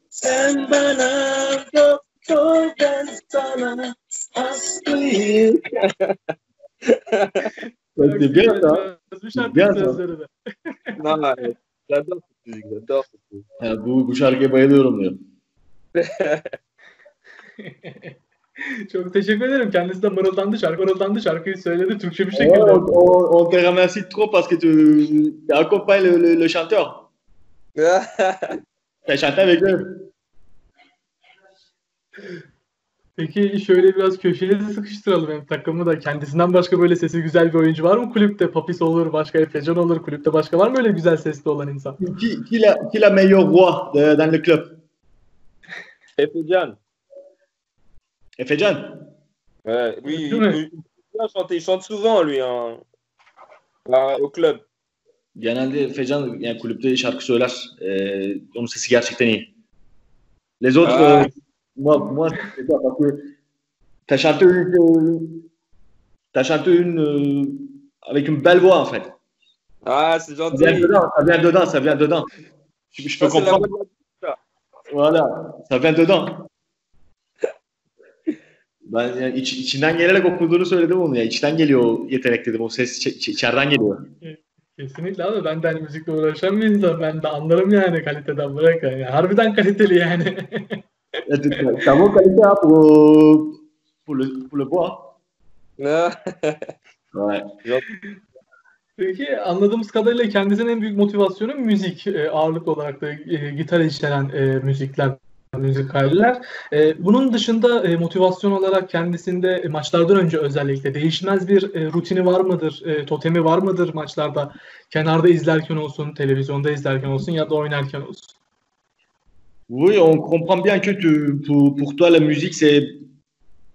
Sen 0.09 0.71
bana 0.71 1.12
doktor 1.75 2.69
ben 2.79 3.07
sana 3.27 3.95
hastayım. 4.33 5.62
Ha, 13.59 13.85
bu, 13.85 14.07
bu 14.07 14.15
şarkıya 14.15 14.51
bayılıyorum 14.51 15.00
diyor. 15.00 15.13
Çok 18.91 19.13
teşekkür 19.13 19.45
ederim. 19.45 19.71
Kendisi 19.71 20.01
de 20.01 20.09
mırıldandı, 20.09 20.57
şarkı 20.57 20.81
mırıldandı, 20.83 21.21
şarkıyı 21.21 21.57
söyledi 21.57 21.97
Türkçe 21.97 22.27
bir 22.27 22.31
şekilde. 22.31 22.63
on, 22.63 22.81
on- 22.81 23.27
on 23.45 23.50
te 23.51 23.63
remercie 23.63 24.09
trop 24.09 24.31
parce 24.33 24.50
que 24.50 24.59
tu, 24.59 24.69
accompagnes 25.55 26.03
le, 26.05 26.24
le, 26.24 26.39
le 26.39 26.47
chanteur. 26.50 26.85
Tu 29.07 29.12
as 29.13 29.17
chanté 29.19 29.41
avec 29.41 29.62
eux. 29.63 30.09
Peki 33.15 33.59
şöyle 33.65 33.95
biraz 33.95 34.17
köşeye 34.17 34.51
de 34.59 34.63
sıkıştıralım 34.74 35.31
hem 35.31 35.45
takımı 35.45 35.85
da. 35.85 36.00
Kendisinden 36.00 36.53
başka 36.53 36.79
böyle 36.79 36.95
sesi 36.95 37.21
güzel 37.21 37.50
bir 37.50 37.53
oyuncu 37.57 37.83
var 37.83 37.97
mı 37.97 38.13
kulüpte? 38.13 38.51
Papis 38.51 38.81
olur, 38.81 39.13
başka 39.13 39.39
Efecan 39.39 39.77
olur. 39.77 40.01
Kulüpte 40.01 40.33
başka 40.33 40.59
var 40.59 40.71
mı 40.71 40.77
öyle 40.77 40.89
güzel 40.91 41.17
sesli 41.17 41.50
olan 41.50 41.69
insan? 41.69 41.95
Qui, 41.95 42.43
qui, 42.50 42.62
la, 42.62 42.74
qui 42.91 43.01
la 43.01 43.09
meilleure 43.09 43.45
voix 43.51 43.93
de- 43.95 44.17
dans 44.17 44.33
le 44.33 44.43
club 44.43 44.65
Efecan. 46.17 46.77
Efecan. 48.38 48.75
Ouais, 49.65 50.00
lui, 50.04 50.15
il, 50.15 50.36
Ouais. 50.36 50.70
il- 51.51 51.60
chante 51.62 51.84
souvent, 51.84 52.22
lui, 52.24 52.39
hein, 52.42 52.77
à- 53.92 54.18
au 54.20 54.30
club. 54.30 54.60
Genelde 55.38 55.82
Efecan 55.84 56.39
yani 56.39 56.58
kulüpte 56.60 56.96
şarkı 56.98 57.25
söyler. 57.25 57.70
Ee, 57.82 58.36
onun 58.56 58.65
sesi 58.65 58.89
gerçekten 58.89 59.27
iyi. 59.27 59.56
Les 60.62 60.77
autres, 60.77 60.94
Ah. 60.98 61.22
euh, 61.24 61.30
moi, 61.75 61.98
moi 61.98 62.30
c'est 62.56 62.65
ça 62.68 62.77
parce 62.84 62.98
que 62.98 63.24
t'as 64.08 64.18
chanté 64.18 64.46
une, 64.46 64.74
euh, 64.80 65.20
t'as 66.34 66.44
chanté 66.44 66.72
une 66.77 67.00
euh, 67.00 67.44
avec 68.01 68.27
une 68.27 68.42
belle 68.42 68.60
voix 68.60 68.80
en 68.80 68.86
fait. 68.86 69.04
Ah, 69.86 70.20
c'est 70.20 70.36
Ça 70.36 70.44
gentil. 70.44 70.58
vient 70.63 70.80
dedans, 70.80 71.10
ça 71.18 71.24
vient 71.24 71.42
dedans, 71.44 71.65
ça 71.65 71.80
vient 71.80 71.96
dedans. 71.96 72.24
Je, 72.92 73.08
je 73.10 73.20
peux 73.20 73.30
Ça, 73.30 73.39
comprendre. 73.39 73.68
voix 73.68 74.38
Voilà, 74.94 75.24
ça 75.70 75.77
vient 75.80 75.94
dedans. 75.94 76.48
Ben 78.86 79.08
yani 79.22 79.36
iç, 79.39 79.54
içinden 79.54 79.98
gelerek 79.98 80.25
okuduğunu 80.25 80.65
söyledim 80.65 81.01
onu 81.01 81.18
ya. 81.18 81.24
İçten 81.24 81.58
geliyor 81.58 81.82
o 81.84 82.08
yetenek 82.10 82.46
dedim. 82.46 82.62
O 82.62 82.70
ses 82.70 82.98
içe- 82.98 83.32
içeriden 83.32 83.70
geliyor. 83.70 84.08
Kesinlikle 84.80 85.24
abi 85.24 85.46
ben 85.46 85.63
de 85.63 85.68
hani 85.68 85.82
müzikle 85.82 86.12
uğraşan 86.12 86.62
bir 86.62 86.65
insan. 86.68 87.01
Ben 87.01 87.24
de 87.24 87.27
anlarım 87.27 87.70
yani 87.74 88.04
kaliteden 88.04 88.56
bırak. 88.56 88.84
Yani 88.84 89.04
harbiden 89.04 89.56
kaliteli 89.56 89.98
yani. 90.00 90.38
T'as 91.86 92.00
bon 92.00 92.12
qualité 92.12 92.42
hein, 92.44 92.56
pour, 92.62 93.56
pour, 94.06 94.20
le, 94.20 94.48
pour 94.50 94.60
le 94.60 94.72
bois. 94.72 94.92
Ah, 95.86 96.12
Ouais. 97.13 97.44
Peki 98.98 99.39
anladığımız 99.39 99.92
kadarıyla 99.92 100.30
kendisinin 100.30 100.70
en 100.70 100.82
büyük 100.82 100.98
motivasyonu 100.98 101.56
müzik. 101.56 102.08
E, 102.08 102.30
ağırlıklı 102.30 102.72
olarak 102.72 103.01
da 103.01 103.10
e, 103.10 103.51
gitar 103.58 103.80
içeren 103.80 104.30
e, 104.30 104.60
müzikler, 104.60 105.10
müzikaller. 105.57 106.41
E, 106.74 107.03
bunun 107.05 107.33
dışında 107.33 107.83
e, 107.83 107.95
motivasyon 107.95 108.51
olarak 108.51 108.89
kendisinde 108.89 109.62
e, 109.65 109.67
maçlardan 109.67 110.17
önce 110.17 110.38
özellikle 110.38 110.93
değişmez 110.93 111.47
bir 111.47 111.75
e, 111.75 111.85
rutini 111.91 112.25
var 112.25 112.41
mıdır? 112.41 112.81
E, 112.85 113.05
totemi 113.05 113.43
var 113.43 113.57
mıdır 113.57 113.93
maçlarda? 113.93 114.53
Kenarda 114.89 115.29
izlerken 115.29 115.75
olsun, 115.75 116.13
televizyonda 116.13 116.71
izlerken 116.71 117.07
olsun 117.07 117.31
ya 117.31 117.50
da 117.50 117.55
oynarken 117.55 118.01
olsun. 118.01 118.35
Oui, 119.69 119.97
on 119.97 120.17
comprend 120.17 120.63
bien 120.63 120.79
que 120.79 120.91
tu, 120.91 121.41
pour, 121.45 121.75
pour 121.75 121.95
toi, 121.95 122.12
la 122.12 122.19
musique, 122.19 122.53
c'est, 122.53 122.88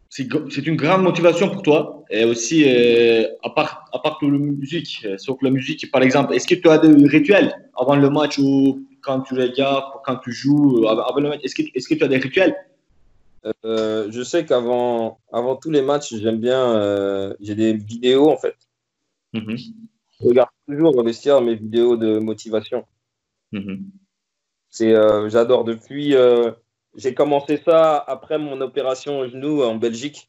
c'est, 0.09 0.67
une 0.67 0.77
grande 0.77 1.03
motivation 1.03 1.49
pour 1.49 1.63
toi. 1.63 2.05
Et 2.11 2.25
aussi, 2.25 2.65
euh, 2.67 3.25
à 3.43 3.51
part, 3.51 3.87
à 3.93 3.99
part 3.99 4.19
la 4.23 4.29
musique, 4.29 5.03
euh, 5.05 5.19
sauf 5.19 5.39
la 5.43 5.51
musique, 5.51 5.91
par 5.91 6.03
exemple, 6.03 6.35
est-ce 6.35 6.47
que 6.47 6.55
tu 6.55 6.69
as 6.69 6.79
des 6.79 7.09
rituels 7.09 7.53
avant 7.77 7.97
le 7.97 8.09
match 8.09 8.39
ou 8.39 8.81
quand 9.03 9.21
tu 9.23 9.35
regardes, 9.35 9.93
quand 10.05 10.17
tu 10.17 10.33
joues, 10.33 10.85
euh, 10.85 10.89
avant 10.89 11.03
avant 11.05 11.21
le 11.21 11.29
match, 11.31 11.41
est-ce 11.45 11.55
que, 11.89 11.95
tu 11.95 12.05
as 12.05 12.09
des 12.09 12.19
rituels? 12.19 12.57
Euh, 13.65 14.11
je 14.11 14.23
sais 14.23 14.45
qu'avant 14.45 15.19
avant 15.33 15.57
tous 15.57 15.71
les 15.71 15.83
matchs, 15.83 16.15
j'aime 16.15 16.39
bien. 16.41 16.61
euh, 16.77 17.35
J'ai 17.41 17.55
des 17.55 17.73
vidéos, 17.73 18.29
en 18.31 18.37
fait. 18.37 18.57
Mhm, 19.33 19.57
Je 20.21 20.27
regarde 20.29 20.51
toujours 20.69 20.97
au 20.97 21.03
vestiaire 21.03 21.41
mes 21.41 21.55
vidéos 21.55 21.97
de 21.97 22.19
motivation. 22.19 22.85
mhm. 23.53 23.85
C'est, 24.69 24.95
euh, 24.95 25.29
j'adore. 25.29 25.65
Depuis, 25.65 26.15
j'ai 26.95 27.15
commencé 27.15 27.57
ça 27.65 27.97
après 27.97 28.39
mon 28.39 28.61
opération 28.61 29.21
au 29.21 29.29
genou 29.29 29.63
en 29.63 29.77
Belgique. 29.77 30.29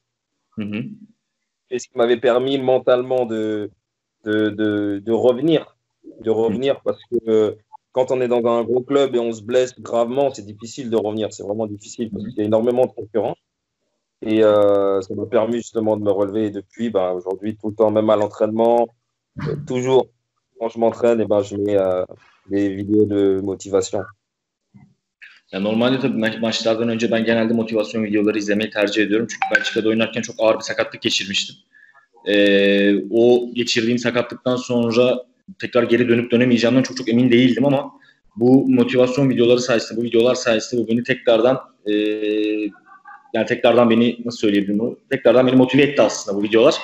Mhm. 0.58 0.96
et 1.70 1.80
ce 1.80 1.88
qui 1.88 1.98
m'avait 1.98 2.20
permis 2.20 2.58
mentalement 2.60 3.26
de, 3.26 3.72
de, 4.26 4.50
de, 4.50 5.00
de 5.04 5.12
revenir. 5.12 5.78
De 6.20 6.30
revenir 6.30 6.82
parce 6.82 7.00
que 7.10 7.56
quand 7.92 8.12
on 8.12 8.22
est 8.22 8.28
dans 8.28 8.46
un 8.46 8.64
gros 8.64 8.82
club 8.82 9.16
et 9.16 9.20
on 9.20 9.32
se 9.34 9.42
blesse 9.42 9.80
gravement, 9.80 10.34
c'est 10.34 10.46
difficile 10.46 10.90
de 10.90 10.98
revenir. 10.98 11.34
C'est 11.34 11.44
vraiment 11.44 11.68
difficile 11.68 12.10
parce 12.12 12.26
qu'il 12.26 12.38
y 12.38 12.42
a 12.42 12.46
énormément 12.46 12.86
de 12.86 12.92
concurrence. 12.92 13.38
Et 14.22 14.44
euh, 14.44 15.02
ça 15.02 15.14
m'a 15.16 15.26
permis 15.26 15.58
justement 15.58 15.98
de 15.98 16.04
me 16.04 16.12
relever. 16.12 16.46
Et 16.46 16.52
depuis, 16.52 16.90
ben, 16.90 17.12
aujourd'hui, 17.12 17.58
tout 17.58 17.70
le 17.70 17.76
temps, 17.76 17.92
même 17.92 18.10
à 18.10 18.16
l'entraînement, 18.16 18.88
euh, 19.48 19.56
toujours, 19.68 20.08
quand 20.60 20.70
je 20.70 20.80
m'entraîne, 20.80 21.20
et 21.22 21.26
ben, 21.26 21.42
je 21.42 21.56
mets 21.56 21.78
euh, 21.78 22.06
des 22.50 22.70
vidéos 22.70 23.06
de 23.06 23.42
motivation. 23.42 24.04
Normalde 25.54 26.00
tabii 26.00 26.18
ma- 26.18 26.40
maçlardan 26.40 26.90
önce 26.90 27.12
ben 27.12 27.26
genelde 27.26 27.54
motivasyon 27.54 28.04
videoları 28.04 28.38
izlemeyi 28.38 28.70
tercih 28.70 29.04
ediyorum. 29.04 29.28
Çünkü 29.30 29.56
Belçika'da 29.56 29.90
oynarken 29.90 30.22
çok 30.22 30.36
ağır 30.40 30.56
bir 30.56 30.64
sakatlık 30.64 31.02
geçirmiştim. 31.02 31.56
Ee, 32.26 32.96
o 33.12 33.50
geçirdiğim 33.54 33.98
sakatlıktan 33.98 34.56
sonra 34.56 35.24
tekrar 35.60 35.84
geri 35.84 36.10
dönüp 36.10 36.32
dönemeyeceğimden 36.32 36.84
çok 36.84 36.98
çok 36.98 37.10
emin 37.10 37.32
değildim 37.32 37.66
ama 37.66 37.92
bu 38.36 38.70
motivasyon 38.70 39.30
videoları 39.30 39.60
sayesinde, 39.60 40.02
bu 40.02 40.04
videolar 40.04 40.36
sayesinde 40.36 40.84
bu 40.84 40.88
beni 40.88 41.04
tekrardan 41.04 41.60
e, 41.86 41.94
yani 43.34 43.46
tekrardan 43.48 43.90
beni 43.90 44.22
nasıl 44.26 44.38
söyleyebilirim 44.38 44.80
bunu? 44.80 45.00
Tekrardan 45.10 45.48
beni 45.48 45.56
motive 45.56 45.82
etti 45.82 46.02
aslında 46.02 46.38
bu 46.38 46.44
videolar. 46.44 46.76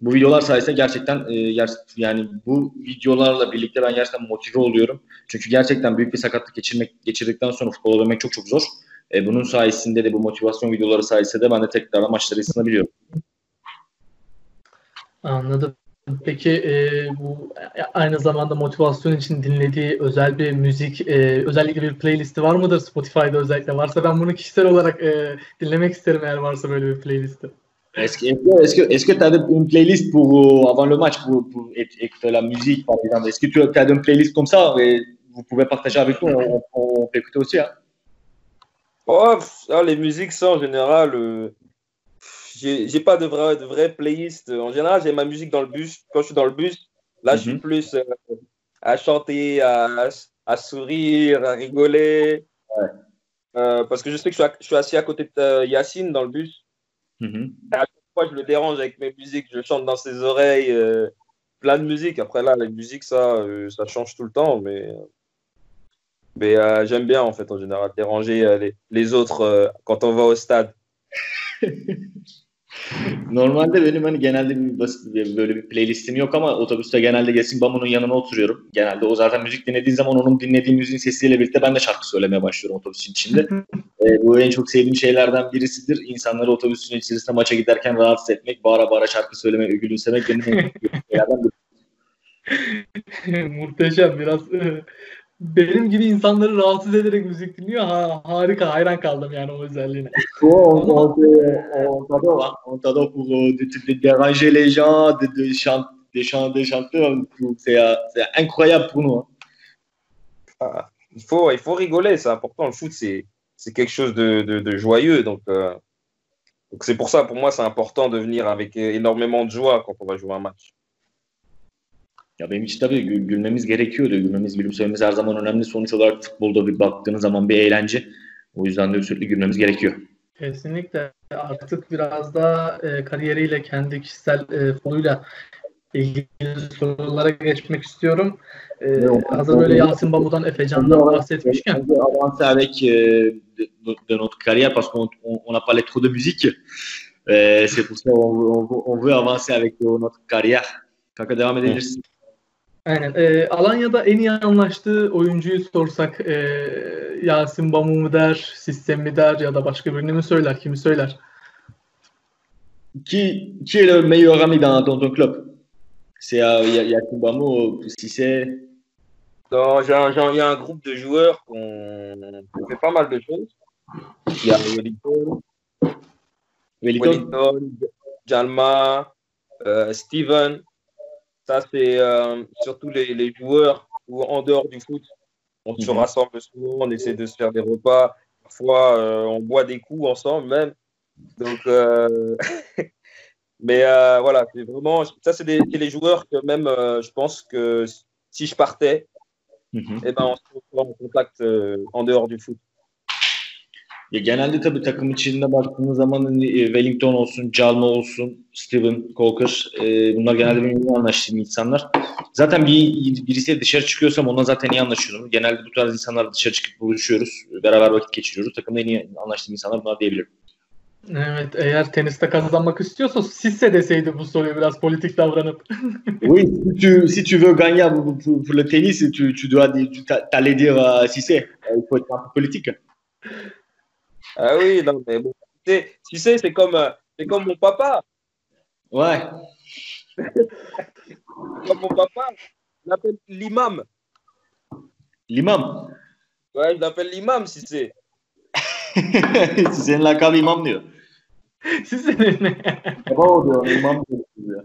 Bu 0.00 0.14
videolar 0.14 0.40
sayesinde 0.40 0.72
gerçekten 0.72 1.16
e, 1.16 1.32
ger- 1.32 1.76
yani 1.96 2.28
bu 2.46 2.74
videolarla 2.76 3.52
birlikte 3.52 3.82
ben 3.82 3.94
gerçekten 3.94 4.28
motive 4.28 4.58
oluyorum. 4.58 5.02
Çünkü 5.28 5.50
gerçekten 5.50 5.98
büyük 5.98 6.12
bir 6.12 6.18
sakatlık 6.18 6.54
geçirmek 6.54 7.04
geçirdikten 7.04 7.50
sonra 7.50 7.70
futbola 7.70 8.02
dönmek 8.02 8.20
çok 8.20 8.32
çok 8.32 8.48
zor. 8.48 8.62
E, 9.14 9.26
bunun 9.26 9.42
sayesinde 9.42 10.04
de 10.04 10.12
bu 10.12 10.18
motivasyon 10.18 10.72
videoları 10.72 11.02
sayesinde 11.02 11.44
de 11.44 11.50
ben 11.50 11.62
de 11.62 11.68
tekrardan 11.68 12.10
maçları 12.10 12.40
ısınabiliyorum. 12.40 12.88
Anladım. 15.22 15.77
Peki 16.24 16.50
e, 16.50 17.08
bu 17.18 17.52
aynı 17.94 18.18
zamanda 18.18 18.54
motivasyon 18.54 19.16
için 19.16 19.42
dinlediği 19.42 19.96
özel 20.00 20.38
bir 20.38 20.52
müzik, 20.52 21.08
e, 21.08 21.44
özellikle 21.46 21.82
bir 21.82 21.94
playlisti 21.94 22.42
var 22.42 22.54
mıdır 22.54 22.80
Spotify'da 22.80 23.38
özellikle? 23.38 23.76
Varsa 23.76 24.04
ben 24.04 24.20
bunu 24.20 24.34
kişisel 24.34 24.66
olarak 24.66 25.02
e, 25.02 25.36
dinlemek 25.60 25.92
isterim 25.92 26.20
eğer 26.24 26.36
varsa 26.36 26.70
böyle 26.70 26.86
bir 26.86 27.00
playlisti. 27.00 27.50
Est-ce 27.96 28.18
que 28.18 28.26
est-ce 28.62 28.76
que 28.76 28.82
est-ce 28.94 29.06
que 29.06 29.18
tu 29.18 29.24
as 29.24 29.34
une 29.48 29.68
playlist 29.68 30.12
pour 30.12 30.70
avant 30.70 30.90
le 30.90 30.96
match 30.96 31.16
pour, 31.24 31.50
pour 31.50 31.70
écouter 32.00 32.30
la 32.30 32.42
musique 32.42 32.86
par 32.86 32.96
exemple 33.04 33.28
Est-ce 33.28 33.40
que 33.40 33.50
tu 33.52 33.78
as 33.78 33.88
une 33.88 34.02
playlist 34.02 34.34
comme 34.34 34.46
ça 34.46 34.74
et 34.78 35.00
vous 35.34 35.42
pouvez 35.42 35.64
partager 35.64 35.98
avec 35.98 36.22
nous 36.22 36.28
on, 36.28 36.62
on, 36.72 37.02
on 37.02 37.06
peut 37.06 37.18
écouter 37.18 37.38
aussi 37.38 37.58
hein 37.58 37.70
Oh, 39.10 39.38
les 39.86 39.96
musiques, 39.96 40.32
ça, 40.32 40.50
en 40.50 40.60
général, 40.60 41.14
euh, 41.14 41.54
j'ai 42.60 43.00
pas 43.00 43.16
de 43.16 43.26
vraie 43.26 43.56
de 43.56 43.64
vraie 43.64 43.92
playlist. 43.94 44.50
En 44.50 44.72
général, 44.72 45.02
j'ai 45.02 45.12
ma 45.12 45.24
musique 45.24 45.50
dans 45.50 45.60
le 45.62 45.68
bus. 45.68 46.04
Quand 46.12 46.20
je 46.20 46.26
suis 46.26 46.34
dans 46.34 46.44
le 46.44 46.50
bus, 46.52 46.90
là, 47.22 47.36
je 47.36 47.42
suis 47.42 47.52
Mhm. 47.54 47.60
plus 47.60 47.94
euh, 47.94 48.02
à 48.82 48.96
chanter, 48.96 49.60
à, 49.62 50.08
à 50.46 50.56
sourire, 50.56 51.44
à 51.44 51.52
rigoler. 51.52 52.44
Ouais. 52.76 52.88
Euh, 53.56 53.84
parce 53.84 54.02
que 54.02 54.10
je 54.10 54.16
sais 54.16 54.24
que 54.30 54.36
je 54.36 54.42
suis, 54.42 54.44
à- 54.44 54.56
je 54.60 54.66
suis 54.66 54.76
assis 54.76 54.96
à 54.96 55.02
côté 55.02 55.24
de 55.24 55.30
euh, 55.38 55.64
Yacine 55.64 56.12
dans 56.12 56.22
le 56.22 56.28
bus. 56.28 56.64
Mhm. 57.20 57.54
Moi, 58.16 58.26
je 58.30 58.34
le 58.34 58.42
dérange 58.42 58.78
avec 58.78 58.98
mes 58.98 59.14
musiques. 59.16 59.46
Je 59.52 59.62
chante 59.62 59.84
dans 59.86 59.96
ses 59.96 60.18
oreilles. 60.22 60.70
euh, 60.72 61.08
plein 61.60 61.78
de 61.78 61.84
musique. 61.84 62.18
Après, 62.20 62.40
là, 62.42 62.54
les 62.56 62.68
musiques, 62.68 63.02
ça, 63.02 63.44
ça 63.70 63.84
change 63.86 64.14
tout 64.14 64.22
le 64.22 64.30
temps. 64.30 64.60
Mais, 64.60 64.88
mais 66.36 66.54
j'aime 66.86 67.06
bien, 67.06 67.20
en 67.22 67.32
fait, 67.32 67.50
en 67.50 67.58
général, 67.58 67.90
déranger 67.96 68.58
les, 68.58 68.74
les 68.92 69.12
autres 69.12 69.72
quand 69.84 70.04
on 70.04 70.12
va 70.14 70.22
au 70.22 70.34
stade. 70.36 70.72
Normalde 73.32 73.84
benim 73.84 74.04
hani 74.04 74.18
genelde 74.18 74.56
bir 74.56 74.78
basit 74.78 75.14
bir, 75.14 75.36
böyle 75.36 75.56
bir 75.56 75.68
playlistim 75.68 76.16
yok 76.16 76.34
ama 76.34 76.56
otobüste 76.56 77.00
genelde 77.00 77.32
Yasin 77.32 77.60
Bamu'nun 77.60 77.86
yanına 77.86 78.14
oturuyorum. 78.14 78.68
Genelde 78.72 79.06
o 79.06 79.14
zaten 79.14 79.42
müzik 79.42 79.66
dinlediği 79.66 79.96
zaman 79.96 80.18
onun 80.18 80.40
dinlediği 80.40 80.76
müziğin 80.76 80.98
sesiyle 80.98 81.40
birlikte 81.40 81.62
ben 81.62 81.74
de 81.74 81.80
şarkı 81.80 82.08
söylemeye 82.08 82.42
başlıyorum 82.42 82.76
otobüsün 82.80 83.12
içinde. 83.12 83.48
e, 84.04 84.22
bu 84.22 84.40
en 84.40 84.50
çok 84.50 84.70
sevdiğim 84.70 84.96
şeylerden 84.96 85.52
birisidir. 85.52 86.00
İnsanları 86.06 86.52
otobüsün 86.52 86.96
içerisinde 86.96 87.34
maça 87.34 87.54
giderken 87.54 87.96
rahatsız 87.96 88.30
etmek, 88.30 88.64
bağıra 88.64 88.90
bağıra 88.90 89.06
şarkı 89.06 89.40
söylemek, 89.40 89.80
gülümsemek 89.80 90.28
benim 90.28 90.40
en 90.40 90.44
sevdiğim 90.44 91.02
şeylerden. 91.10 91.38
Muhteşem 93.48 94.18
biraz 94.18 94.40
benim 95.40 95.90
gibi 95.90 96.04
insanları 96.04 96.56
rahatsız 96.56 96.94
ederek 96.94 97.26
müzik 97.26 97.58
dinliyor. 97.58 97.84
Ha, 97.84 98.20
harika, 98.24 98.74
hayran 98.74 99.00
kaldım 99.00 99.32
yani 99.32 99.52
o 99.52 99.64
özelliğine. 99.64 100.10
on, 100.42 100.48
on, 100.48 101.16
on 102.66 103.12
pour 103.12 103.28
de, 103.28 103.86
de 103.88 104.02
déranger 104.02 104.54
les 104.54 104.70
gens, 104.70 105.20
de, 105.20 105.26
de, 105.36 105.52
chant, 105.52 105.84
de, 106.14 106.22
chant, 106.22 106.54
de 106.54 106.64
chanteurs. 106.64 107.16
C'est 107.58 107.78
incroyable 108.36 108.88
pour 108.92 109.02
nous. 109.02 109.26
Ah, 110.60 110.90
il, 111.12 111.22
faut, 111.22 111.52
il 111.52 111.58
faut 111.58 111.74
rigoler, 111.74 112.16
c'est 112.16 112.30
important. 112.30 112.66
Le 112.66 112.72
foot, 112.72 112.92
c'est 112.92 113.72
quelque 113.74 113.90
chose 113.90 114.14
de, 114.14 114.42
de, 114.42 114.60
de 114.60 114.76
joyeux. 114.76 115.22
Donc, 115.22 115.40
euh, 115.48 115.74
donc 116.72 116.84
c'est 116.84 116.96
pour 116.96 117.08
ça, 117.08 117.24
pour 117.24 117.36
moi, 117.36 117.52
c'est 117.52 117.62
important 117.62 118.08
de 118.08 118.18
venir 118.18 118.48
avec 118.48 118.76
énormément 118.76 119.44
de 119.44 119.50
joie 119.50 119.84
quand 119.86 119.94
on 120.00 120.06
va 120.06 120.16
jouer 120.16 120.34
un 120.34 120.40
match. 120.40 120.74
Ya 122.38 122.50
benim 122.50 122.64
için 122.64 122.80
tabii 122.80 123.02
gülmemiz 123.02 123.66
gerekiyordu. 123.66 124.14
Gülmemiz, 124.14 124.56
gülümsememiz 124.56 125.02
her 125.02 125.12
zaman 125.12 125.40
önemli. 125.40 125.64
Sonuç 125.64 125.94
olarak 125.94 126.24
futbolda 126.24 126.66
bir 126.66 126.78
baktığınız 126.78 127.22
zaman 127.22 127.48
bir 127.48 127.58
eğlence. 127.58 128.08
O 128.54 128.64
yüzden 128.64 128.94
de 128.94 129.02
sürekli 129.02 129.26
gülmemiz 129.26 129.58
gerekiyor. 129.58 129.94
Kesinlikle. 130.38 131.12
Artık 131.30 131.90
biraz 131.90 132.34
daha 132.34 132.78
e, 132.82 133.04
kariyeriyle, 133.04 133.62
kendi 133.62 134.00
kişisel 134.00 134.40
e, 134.40 134.78
konuyla 134.84 135.24
ilgili 135.94 136.26
sorulara 136.78 137.30
geçmek 137.30 137.82
istiyorum. 137.82 138.38
E, 138.80 139.00
hazır 139.28 139.58
böyle 139.58 139.76
Yasin 139.76 140.12
Bamu'dan, 140.12 140.44
Efecan'dan 140.44 141.00
bahsetmişken. 141.00 141.86
Avancer 142.00 142.46
avec 142.46 142.82
de, 142.82 143.96
de 144.08 144.16
notre 144.18 144.38
carrière 144.38 144.74
parce 144.74 144.90
qu'on 144.90 145.10
on 145.22 145.54
a 145.54 145.60
parlé 145.60 145.82
trop 145.82 146.02
de 146.02 146.08
musique. 146.08 146.44
Euh, 147.28 147.66
c'est 147.66 147.86
pour 147.88 147.98
ça 147.98 148.10
on, 148.10 148.68
on, 148.70 148.82
on 148.86 149.00
veut 149.04 149.14
avancer 149.14 149.52
avec 149.52 149.80
notre 149.80 150.20
carrière. 150.26 150.66
Kanka 151.14 151.38
devam 151.38 151.58
edebilirsin. 151.58 152.02
Aynen. 152.84 153.14
E, 153.14 153.48
Alanya'da 153.48 154.04
en 154.04 154.18
iyi 154.18 154.30
anlaştığı 154.30 155.10
oyuncuyu 155.12 155.60
sorsak 155.60 156.20
e, 156.20 156.34
Yasin 157.22 157.72
Bamu 157.72 157.94
mu 157.94 158.12
der, 158.12 158.34
Sistem 158.54 159.00
mi 159.00 159.16
der 159.16 159.40
ya 159.40 159.54
da 159.54 159.64
başka 159.64 159.94
birini 159.94 160.12
mi 160.12 160.22
söyler, 160.22 160.60
kimi 160.60 160.76
söyler? 160.76 161.18
Qui, 163.04 163.54
qui 163.66 163.78
est 163.78 163.86
le 163.86 164.02
meilleur 164.02 164.40
ami 164.40 164.58
dans, 164.58 164.86
dans 164.86 164.98
ton 164.98 165.10
club 165.10 165.48
C'est 166.20 166.42
euh, 166.42 166.62
Yasin 166.64 167.18
Bamu 167.18 167.42
ou 167.42 167.88
Cissé 167.88 168.58
Non, 169.52 169.80
il 169.82 169.88
y 170.36 170.40
a 170.40 170.50
un 170.50 170.56
groupe 170.56 170.84
de 170.84 170.94
joueurs 170.94 171.44
qu'on 171.44 172.16
qu 172.54 172.64
fait 172.68 172.80
pas 172.80 172.90
mal 172.90 173.08
de 173.08 173.20
choses. 173.20 173.48
Il 174.44 174.50
y 174.50 174.52
a 174.52 174.58
Wellington, 174.58 175.40
Wellington 176.82 177.70
Jalma, 178.26 179.12
euh, 179.66 179.92
Steven, 179.92 180.62
ça, 181.48 181.62
c'est 181.72 181.98
euh, 181.98 182.44
surtout 182.60 182.90
les, 182.90 183.14
les, 183.14 183.32
joueurs 183.32 183.88
où, 184.06 184.22
en 184.22 184.42
dehors 184.42 184.68
du 184.68 184.80
foot, 184.80 185.02
on 185.64 185.74
se 185.78 185.90
Mhm. 185.90 185.96
rassemble 185.96 186.40
souvent, 186.42 186.76
on 186.80 186.90
essaie 186.90 187.14
de 187.14 187.24
se 187.24 187.36
faire 187.36 187.52
des 187.52 187.60
repas. 187.60 188.14
Parfois, 188.42 188.98
euh, 188.98 189.24
on 189.24 189.40
boit 189.40 189.64
des 189.64 189.80
coups 189.80 190.06
ensemble 190.06 190.48
même. 190.48 190.74
Donc, 191.38 191.58
euh, 191.66 192.36
mais 193.60 193.80
voilà, 194.20 194.46
c'est 194.54 194.64
vraiment, 194.64 195.04
ça, 195.22 195.32
c'est 195.32 195.44
les 195.44 195.90
joueurs 195.90 196.28
que 196.28 196.36
même, 196.44 196.66
je 196.66 197.10
pense 197.12 197.40
que 197.40 197.86
si 198.30 198.46
je 198.46 198.54
partais, 198.54 199.08
hı. 199.72 199.80
eh 200.04 200.12
ben, 200.12 200.26
on 200.26 200.36
se 200.36 200.42
retrouve 200.52 200.80
en 200.80 200.92
contact 200.92 201.42
en 201.94 202.04
dehors 202.04 202.28
du 202.28 202.38
foot. 202.38 202.58
Ya 204.12 204.20
genelde 204.20 204.60
tabii 204.60 204.82
takım 204.82 205.10
içinde 205.10 205.52
baktığınız 205.52 205.96
zaman 205.96 206.24
hani, 206.24 206.46
e, 206.46 206.66
Wellington 206.66 207.14
olsun, 207.14 207.50
Calma 207.50 207.86
olsun, 207.86 208.46
Steven 208.52 209.04
Colker 209.16 209.66
e, 209.82 210.16
bunlar 210.16 210.34
genelde 210.34 210.64
benim 210.64 210.82
iyi 210.82 210.90
anlaştığım 210.96 211.38
insanlar. 211.38 211.86
Zaten 212.32 212.66
bir 212.66 212.94
birisi 213.26 213.60
dışarı 213.60 213.84
çıkıyorsam 213.86 214.28
onunla 214.28 214.44
zaten 214.44 214.70
iyi 214.72 214.80
anlaşıyorum. 214.82 215.30
Genelde 215.30 215.58
bu 215.66 215.70
tarz 215.74 215.92
insanlarla 215.92 216.32
dışarı 216.32 216.54
çıkıp 216.54 216.80
buluşuyoruz. 216.80 217.30
Beraber 217.62 217.90
vakit 217.90 218.12
geçiriyoruz. 218.12 218.54
Takımda 218.54 218.80
en 218.80 218.86
iyi 218.86 219.08
anlaştığım 219.24 219.52
insanlar 219.52 219.84
bunlar 219.84 220.00
diyebilirim. 220.00 220.28
Evet, 221.10 221.48
eğer 221.54 221.92
teniste 221.92 222.28
kazanmak 222.28 222.80
istiyorsa 222.80 223.22
Sisse 223.22 223.72
deseydi 223.72 224.18
bu 224.18 224.24
soruyu 224.24 224.56
biraz 224.56 224.80
politik 224.80 225.16
davranıp. 225.16 225.62
Oui, 226.22 226.46
si 226.46 226.74
tu, 226.80 227.08
si 227.08 227.24
tu 227.24 227.36
veux 227.42 227.56
gagner 227.56 227.88
pour, 227.94 228.04
pour- 228.18 228.44
pour 228.46 228.54
le 228.56 228.64
tennis, 228.66 228.98
tu, 229.12 229.34
tu 229.34 229.50
dois 229.50 229.72
tu 229.72 230.04
t'a- 230.04 230.28
t'allais 230.32 230.54
dire 230.58 230.76
euh, 230.78 231.06
si 231.06 231.22
c'est. 231.22 231.42
Euh, 231.70 231.76
Il 231.76 231.82
faut 231.88 231.98
être 231.98 232.10
un 232.12 232.18
peu 232.18 232.40
politique. 232.40 232.70
Ah 234.36 234.56
oui, 234.56 234.82
non, 234.84 235.02
mais 235.06 235.18
bon, 235.18 235.32
tu 235.64 236.18
sais, 236.18 236.38
c'est 236.38 236.52
comme, 236.52 236.74
euh, 236.74 236.90
c'est 237.18 237.26
comme 237.26 237.46
mon 237.46 237.56
papa. 237.56 238.02
Ouais. 238.90 239.20
Comme 241.66 241.80
mon 241.80 241.88
papa, 241.88 242.26
je 242.84 242.90
l'appelle 242.90 243.18
l'imam. 243.28 243.84
L'imam. 245.28 245.94
Ouais, 246.54 246.74
je 246.74 246.80
l'appelle 246.80 247.10
l'imam 247.10 247.46
si 247.46 247.60
c'est. 247.60 247.92
Senin 249.72 250.04
lakabı 250.04 250.36
imam 250.36 250.64
diyor. 250.64 250.82
Sisse 251.84 252.18
ne? 252.40 252.56
Baba 253.10 253.22
o 253.22 253.44
diyor, 253.44 253.78
imam 253.78 254.04
diyor. 254.08 254.64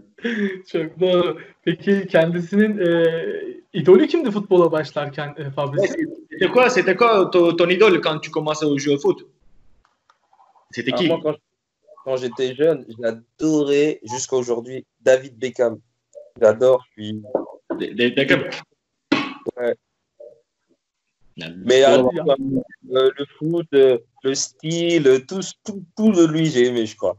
Çok 0.71 0.99
doğru. 0.99 1.39
Peki 1.65 2.08
kendisinin 2.08 2.78
e, 2.78 3.06
idolü 3.73 4.08
kimdi 4.08 4.32
futbola 4.32 4.71
başlarken 4.71 5.36
e, 5.38 5.52
Fabrice? 5.52 5.88
C'était 6.32 6.52
quoi, 6.52 6.69
c'était 6.69 6.95
quoi 6.95 7.32
ton, 7.32 7.56
ton 7.56 7.69
idole 7.69 8.02
quand 8.02 8.19
tu 8.21 8.32
commençais 8.32 8.65
à 8.65 8.78
jouer 8.78 8.95
au 8.95 8.99
foot? 8.99 9.26
C'était 10.73 10.91
Alors, 10.91 11.01
qui 11.01 11.07
moi, 11.07 11.19
quand, 11.23 11.36
quand 12.03 12.17
j'étais 12.17 12.55
jeune, 12.55 12.86
j'adorais 12.99 13.99
jusqu'à 14.03 14.36
aujourd'hui 14.36 14.86
David 15.01 15.38
Beckham. 15.38 15.79
J'adore. 16.41 16.83
Je 16.97 17.03
suis... 17.03 17.21
David 17.97 18.15
Beckham. 18.15 18.43
Ouais. 19.57 19.75
Mais 21.38 21.83
euh, 21.83 21.97
Spor- 21.97 22.36
euh, 22.91 23.12
le 23.17 23.25
foot, 23.38 23.67
euh, 23.73 23.97
le 24.23 24.36
style, 24.36 25.25
tout, 25.27 25.41
tout, 25.65 25.83
tout 25.97 26.12
de 26.12 26.25
lui, 26.27 26.45
j'ai 26.45 26.67
aimé, 26.67 26.86
je 26.86 26.95
crois. 26.95 27.17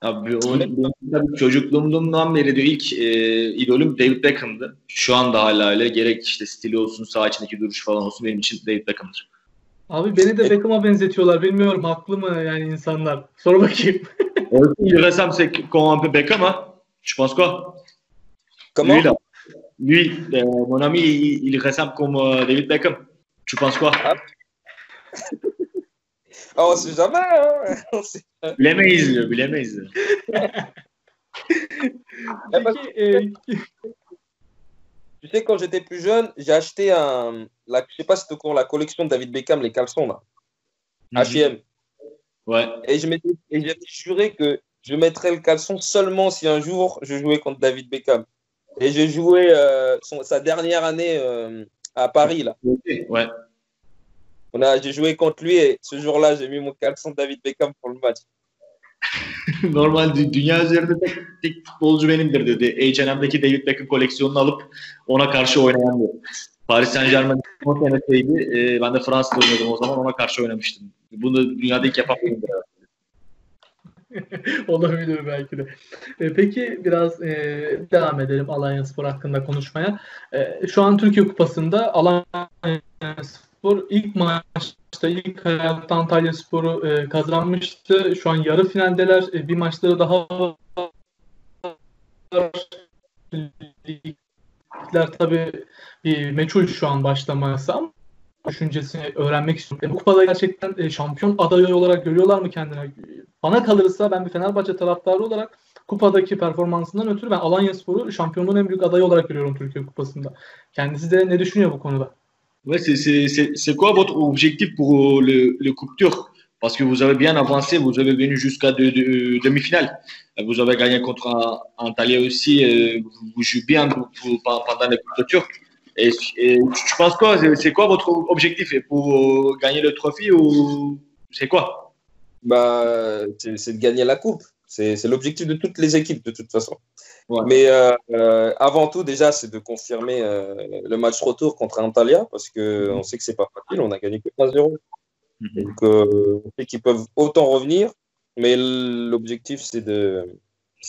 Abi, 0.00 0.36
o, 0.36 0.60
benim 0.60 0.92
tabii 1.12 1.36
çocukluğumdan 1.36 2.34
beri 2.34 2.56
de 2.56 2.62
ilk 2.62 2.92
e, 2.92 3.54
idolüm 3.54 3.98
David 3.98 4.24
Beckham'dı. 4.24 4.76
Şu 4.88 5.16
anda 5.16 5.44
hala 5.44 5.68
öyle. 5.68 5.88
Gerek 5.88 6.26
işte 6.26 6.46
stili 6.46 6.78
olsun, 6.78 7.04
saha 7.04 7.28
içindeki 7.28 7.60
duruş 7.60 7.84
falan 7.84 8.02
olsun 8.02 8.26
benim 8.26 8.38
için 8.38 8.60
David 8.66 8.86
Beckham'dır. 8.86 9.30
Abi 9.88 10.16
beni 10.16 10.36
de 10.36 10.50
Beckham'a 10.50 10.84
benzetiyorlar. 10.84 11.42
Bilmiyorum 11.42 11.84
haklı 11.84 12.18
mı 12.18 12.42
yani 12.42 12.60
insanlar? 12.64 13.24
Sor 13.36 13.60
bakayım. 13.60 14.02
Aussi, 14.50 14.74
il 14.80 15.02
ressemble 15.02 15.32
c'est 15.34 15.68
comme 15.70 15.88
un 15.88 16.00
peu 16.00 16.12
Beckham, 16.14 16.42
hein 16.42 16.64
Je 17.02 17.14
pense 17.16 17.34
quoi 17.34 17.74
Comment 18.74 18.96
Lui, 18.96 19.04
là. 19.04 19.16
Lui, 19.80 20.12
euh, 20.32 20.44
mon 20.44 20.80
ami, 20.80 20.98
il, 21.00 21.54
il 21.54 21.60
ressemble 21.60 21.94
comme 21.94 22.16
euh, 22.16 22.46
David 22.46 22.68
Beckham. 22.68 22.96
Tu 23.46 23.56
penses 23.56 23.78
quoi 23.78 23.92
Ah, 26.56 26.66
on 26.66 26.76
sait 26.76 26.94
jamais. 26.94 27.18
Hein 27.18 27.76
On 27.92 28.02
sait- 28.02 28.24
Bilemeyiz 28.58 29.08
diyor, 29.08 29.30
bilemeyiz 29.30 29.72
diyor. 29.74 29.88
Peki 32.52 32.88
e, 32.96 33.32
Tu 35.20 35.28
sais, 35.28 35.44
quand 35.44 35.58
j'étais 35.58 35.80
plus 35.80 36.00
jeune, 36.02 36.32
j'ai 36.36 36.52
acheté 36.52 36.92
un. 36.92 37.48
La, 37.68 37.84
je 37.88 37.94
sais 37.96 38.04
pas 38.04 38.16
si 38.16 38.26
tu 38.26 38.36
cours 38.36 38.54
la 38.54 38.64
collection 38.64 39.04
de 39.04 39.10
David 39.10 39.30
Beckham, 39.30 39.60
les 39.60 39.72
caleçons 39.72 40.06
là. 40.06 40.20
H&M. 41.14 41.58
Ouais. 42.46 42.66
Et 42.86 42.98
je 42.98 43.06
j'avais 43.50 43.78
juré 43.86 44.34
que 44.34 44.60
je 44.82 44.94
mettrais 44.94 45.30
le 45.30 45.38
caleçon 45.38 45.78
seulement 45.78 46.30
si 46.30 46.48
un 46.48 46.60
jour 46.60 46.98
je 47.02 47.18
jouais 47.18 47.38
contre 47.38 47.60
David 47.60 47.88
Beckham. 47.90 48.24
Et 48.80 48.90
j'ai 48.92 49.08
joué 49.08 49.48
euh, 49.50 49.98
son- 50.02 50.22
sa 50.22 50.40
dernière 50.40 50.82
année 50.84 51.18
euh, 51.18 51.64
à 51.94 52.08
Paris 52.08 52.42
là. 52.42 52.56
Ouais. 53.08 53.26
On 54.54 54.62
a, 54.62 54.80
j'ai 54.80 54.92
joué 54.92 55.14
contre 55.14 55.44
lui 55.44 55.56
et 55.56 55.78
ce 55.82 56.00
jour-là, 56.00 56.36
j'ai 56.36 56.48
mis 56.48 56.60
mon 56.60 56.72
caleçon 56.72 57.10
David 57.10 57.40
Beckham 57.44 57.72
pour 57.80 57.90
le 57.90 57.98
match. 58.02 58.20
Normal 59.62 60.08
dü- 60.10 60.32
dünya 60.32 60.64
üzerinde 60.64 60.94
tek, 61.00 61.18
tek 61.42 61.66
futbolcu 61.66 62.08
benimdir 62.08 62.46
dedi. 62.46 62.66
H&M'deki 62.80 63.42
David 63.42 63.66
Beckham 63.66 63.86
koleksiyonunu 63.88 64.38
alıp 64.38 64.62
ona 65.06 65.30
karşı 65.30 65.62
oynayan. 65.62 66.00
Paris 66.68 66.88
Saint 66.88 67.10
Germain 67.10 67.40
o 67.64 67.74
senesiydi. 67.74 68.42
Ee, 68.42 68.80
ben 68.80 68.94
de 68.94 69.00
Fransa'da 69.00 69.40
oynuyordum 69.40 69.72
o 69.72 69.76
zaman 69.76 69.98
ona 69.98 70.12
karşı 70.12 70.42
oynamıştım. 70.42 70.92
Bunu 71.12 71.36
dünyada 71.36 71.86
ilk 71.86 71.98
yapan 71.98 72.16
benimdir. 72.22 72.50
olabilir 74.68 75.26
belki 75.26 75.58
de. 75.58 75.66
E, 76.20 76.32
peki 76.32 76.80
biraz 76.84 77.22
e, 77.22 77.30
devam 77.90 78.20
edelim 78.20 78.50
Alanya 78.50 78.84
Spor 78.84 79.04
hakkında 79.04 79.44
konuşmaya. 79.44 80.00
E, 80.32 80.66
şu 80.66 80.82
an 80.82 80.98
Türkiye 80.98 81.28
Kupası'nda 81.28 81.94
Alanya 81.94 82.24
Spor 83.22 83.82
ilk 83.90 84.16
maçta 84.16 85.08
ilk 85.08 85.44
hayatta 85.44 85.94
Antalya 85.94 86.32
Sporu 86.32 86.88
e, 86.88 87.08
kazanmıştı. 87.08 88.16
Şu 88.22 88.30
an 88.30 88.36
yarı 88.36 88.68
finaldeler. 88.68 89.24
E, 89.32 89.48
bir 89.48 89.56
maçları 89.56 89.98
daha 89.98 90.28
var. 90.30 90.54
Ligler 94.86 95.06
tabii 95.18 95.52
bir 96.04 96.30
meçhul 96.30 96.66
şu 96.66 96.88
an 96.88 97.04
başlaması 97.04 97.74
ama 97.74 97.92
düşüncesini 98.48 99.12
öğrenmek 99.14 99.58
istiyorum. 99.58 99.88
E, 99.88 99.92
bu 99.92 99.98
kupada 99.98 100.24
gerçekten 100.24 100.74
e, 100.78 100.90
şampiyon 100.90 101.34
adayı 101.38 101.76
olarak 101.76 102.04
görüyorlar 102.04 102.38
mı 102.38 102.50
kendine? 102.50 102.92
Bana 103.42 103.64
kalırsa 103.64 104.10
ben 104.10 104.24
bir 104.26 104.30
Fenerbahçe 104.30 104.76
taraftarı 104.76 105.24
olarak 105.24 105.58
kupadaki 105.88 106.38
performansından 106.38 107.08
ötürü 107.08 107.30
ben 107.30 107.38
Alanya 107.38 107.74
Sporu 107.74 108.12
şampiyonluğun 108.12 108.56
en 108.56 108.68
büyük 108.68 108.82
adayı 108.82 109.04
olarak 109.04 109.28
görüyorum 109.28 109.54
Türkiye 109.54 109.86
Kupası'nda. 109.86 110.34
Kendisi 110.72 111.10
de 111.10 111.28
ne 111.28 111.38
düşünüyor 111.38 111.72
bu 111.72 111.78
konuda? 111.78 112.14
Ouais, 112.66 112.78
c'est 112.78 113.76
quoi 113.76 113.92
votre 113.92 114.16
objectif 114.16 114.76
pour 114.76 115.22
le, 115.22 115.56
le 115.60 115.74
Coupe 115.74 115.96
Turc 115.98 116.18
Parce 116.60 116.76
que 116.76 116.84
vous 116.84 117.02
avez 117.02 117.14
bien 117.14 117.36
avancé, 117.36 117.78
vous 117.78 117.98
avez 118.00 118.14
venu 118.14 118.36
jusqu'à 118.36 118.72
de, 118.72 118.90
de, 118.90 119.38
demi-finale. 119.44 119.98
Vous 120.44 120.60
avez 120.60 120.76
gagné 120.76 121.00
contre 121.00 121.26
Antalya 121.76 122.20
aussi, 122.20 122.54
vous, 123.00 123.10
vous 123.34 123.42
jouez 123.42 123.62
bien 123.66 123.88
pour, 123.88 124.08
pour, 124.20 124.64
pendant 124.64 124.88
les 124.90 124.98
Coupes 124.98 125.26
Turques. 125.26 125.60
Et, 125.96 126.10
et 126.36 126.58
tu 126.86 126.96
penses 126.96 127.16
quoi? 127.16 127.36
C'est 127.56 127.72
quoi 127.72 127.86
votre 127.86 128.08
objectif? 128.08 128.72
Pour 128.88 129.56
gagner 129.58 129.80
le 129.80 129.94
trophée 129.94 130.30
ou 130.30 130.98
c'est 131.30 131.48
quoi? 131.48 131.94
Bah, 132.42 133.24
C'est 133.38 133.72
de 133.74 133.78
gagner 133.78 134.04
la 134.04 134.16
coupe. 134.16 134.42
C'est 134.66 135.02
l'objectif 135.04 135.46
de 135.46 135.54
toutes 135.54 135.78
les 135.78 135.96
équipes 135.96 136.24
de 136.24 136.30
toute 136.30 136.50
façon. 136.52 136.76
Ouais. 137.28 137.40
Mais 137.46 137.66
euh, 137.68 137.92
euh, 138.12 138.52
avant 138.58 138.86
tout, 138.88 139.02
déjà, 139.02 139.32
c'est 139.32 139.50
de 139.50 139.58
confirmer 139.58 140.20
euh, 140.20 140.54
le 140.84 140.96
match 140.98 141.20
retour 141.22 141.56
contre 141.56 141.80
Antalya 141.80 142.26
parce 142.30 142.48
qu'on 142.50 142.60
-hmm. 142.60 143.02
sait 143.02 143.16
que 143.18 143.24
c'est 143.24 143.36
pas 143.42 143.48
facile. 143.54 143.80
On 143.80 143.90
a 143.92 143.98
gagné 143.98 144.20
que 144.20 144.28
3-0. 144.38 144.72
Mm 144.72 144.76
-hmm. 145.40 145.62
Donc, 145.62 145.82
euh, 145.82 146.42
on 146.44 146.50
sait 146.56 146.66
qu'ils 146.66 146.82
peuvent 146.82 147.06
autant 147.16 147.46
revenir. 147.54 147.90
Mais 148.36 148.56
l'objectif, 148.56 149.60
c'est 149.60 149.84
de, 149.84 150.02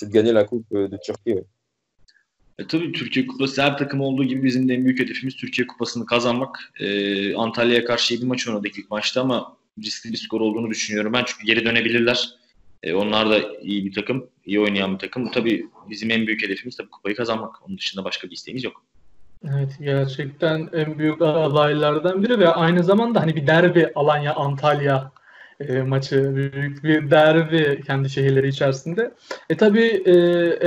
de 0.02 0.08
gagner 0.12 0.32
la 0.32 0.44
Coupe 0.44 0.72
de 0.94 0.98
Turquie. 1.06 1.34
Ouais. 1.34 1.46
E, 2.60 2.68
tabii 2.68 2.92
Türkiye 2.92 3.28
Kupası 3.28 3.62
her 3.62 3.78
takım 3.78 4.02
olduğu 4.02 4.24
gibi 4.24 4.44
bizim 4.44 4.70
de 4.70 4.74
en 4.74 4.86
büyük 4.86 5.00
hedefimiz 5.00 5.36
Türkiye 5.36 5.68
Kupası'nı 5.68 6.06
kazanmak. 6.06 6.72
Ee, 6.80 7.34
Antalya'ya 7.36 7.86
karşı 7.86 8.14
iyi 8.14 8.22
bir 8.22 8.28
maç 8.28 8.48
oynadık 8.48 8.78
ilk 8.78 8.92
maçta 8.92 9.22
ama 9.22 9.58
riskli 9.84 10.12
bir 10.12 10.18
skor 10.18 10.42
olduğunu 10.42 10.70
düşünüyorum 10.70 11.14
ben. 11.14 11.24
Çünkü 11.28 11.46
geri 11.46 11.66
dönebilirler. 11.66 12.30
Ee, 12.84 12.94
onlar 12.94 13.30
da 13.30 13.60
iyi 13.62 13.86
bir 13.86 13.94
takım, 13.94 14.28
iyi 14.46 14.60
oynayan 14.60 14.94
bir 14.94 15.00
takım. 15.00 15.32
Tabii 15.32 15.68
bizim 15.90 16.12
en 16.12 16.28
büyük 16.28 16.44
hedefimiz 16.44 16.78
tabii 16.78 16.90
kupayı 16.90 17.16
kazanmak. 17.16 17.68
Onun 17.68 17.78
dışında 17.78 18.04
başka 18.04 18.28
bir 18.28 18.34
isteğimiz 18.34 18.64
yok. 18.64 18.86
Evet 19.48 19.78
gerçekten 19.80 20.70
en 20.74 21.00
büyük 21.00 21.22
adaylardan 21.22 22.24
biri 22.24 22.40
ve 22.40 22.50
aynı 22.50 22.84
zamanda 22.84 23.22
hani 23.22 23.36
bir 23.36 23.48
derbi 23.48 23.92
Alanya 23.96 24.36
Antalya 24.36 25.12
e, 25.60 25.82
maçı 25.82 26.36
büyük 26.36 26.84
bir 26.84 27.12
derbi 27.12 27.82
kendi 27.86 28.10
şehirleri 28.10 28.48
içerisinde. 28.48 29.14
E 29.50 29.58
tabi 29.58 29.82
e, 30.06 30.14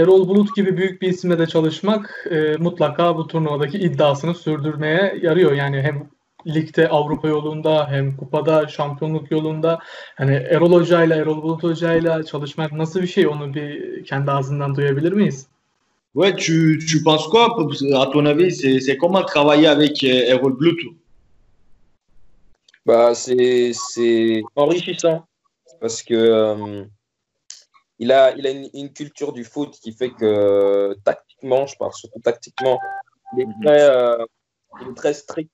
Erol 0.00 0.28
Bulut 0.28 0.56
gibi 0.56 0.76
büyük 0.76 1.02
bir 1.02 1.08
isimle 1.08 1.38
de 1.38 1.46
çalışmak 1.46 2.26
e, 2.30 2.56
mutlaka 2.56 3.16
bu 3.16 3.26
turnuvadaki 3.26 3.78
iddiasını 3.78 4.34
sürdürmeye 4.34 5.18
yarıyor. 5.22 5.52
Yani 5.52 5.82
hem 5.82 6.10
ligde 6.46 6.88
Avrupa 6.88 7.28
yolunda 7.28 7.88
hem 7.90 8.16
kupada 8.16 8.68
şampiyonluk 8.68 9.30
yolunda 9.30 9.78
hani 10.16 10.34
Erol 10.34 10.72
Hoca 10.72 11.04
ile 11.04 11.14
Erol 11.14 11.42
Bulut 11.42 11.62
Hoca 11.62 11.94
ile 11.94 12.24
çalışmak 12.24 12.72
nasıl 12.72 13.02
bir 13.02 13.06
şey 13.06 13.26
onu 13.26 13.54
bir 13.54 14.04
kendi 14.04 14.30
ağzından 14.30 14.74
duyabilir 14.76 15.12
miyiz? 15.12 15.51
Ouais, 16.14 16.34
tu, 16.36 16.78
tu 16.86 17.02
penses 17.02 17.26
quoi, 17.28 17.56
à 17.56 18.06
ton 18.12 18.26
avis, 18.26 18.54
c'est 18.54 18.96
comment 18.98 19.24
travailler 19.24 19.66
avec 19.66 20.02
Erol 20.04 20.56
Bulut 20.56 21.02
bah, 22.84 23.14
c'est 23.14 24.42
enrichissant 24.56 25.24
parce 25.80 26.02
que 26.02 26.14
euh, 26.14 26.84
il 27.98 28.10
a, 28.10 28.36
il 28.36 28.46
a 28.46 28.50
une, 28.50 28.68
une, 28.74 28.92
culture 28.92 29.32
du 29.32 29.44
foot 29.44 29.78
qui 29.80 29.92
fait 29.92 30.10
que 30.10 30.96
tactiquement, 31.04 31.66
je 31.66 31.76
parle 31.76 31.92
surtout 31.92 32.20
tactiquement, 32.20 32.80
il 33.36 33.42
est 33.42 33.46
très, 33.62 33.82
euh, 33.82 34.24
il 34.80 34.88
est 34.88 34.94
très 34.94 35.14
strict, 35.14 35.50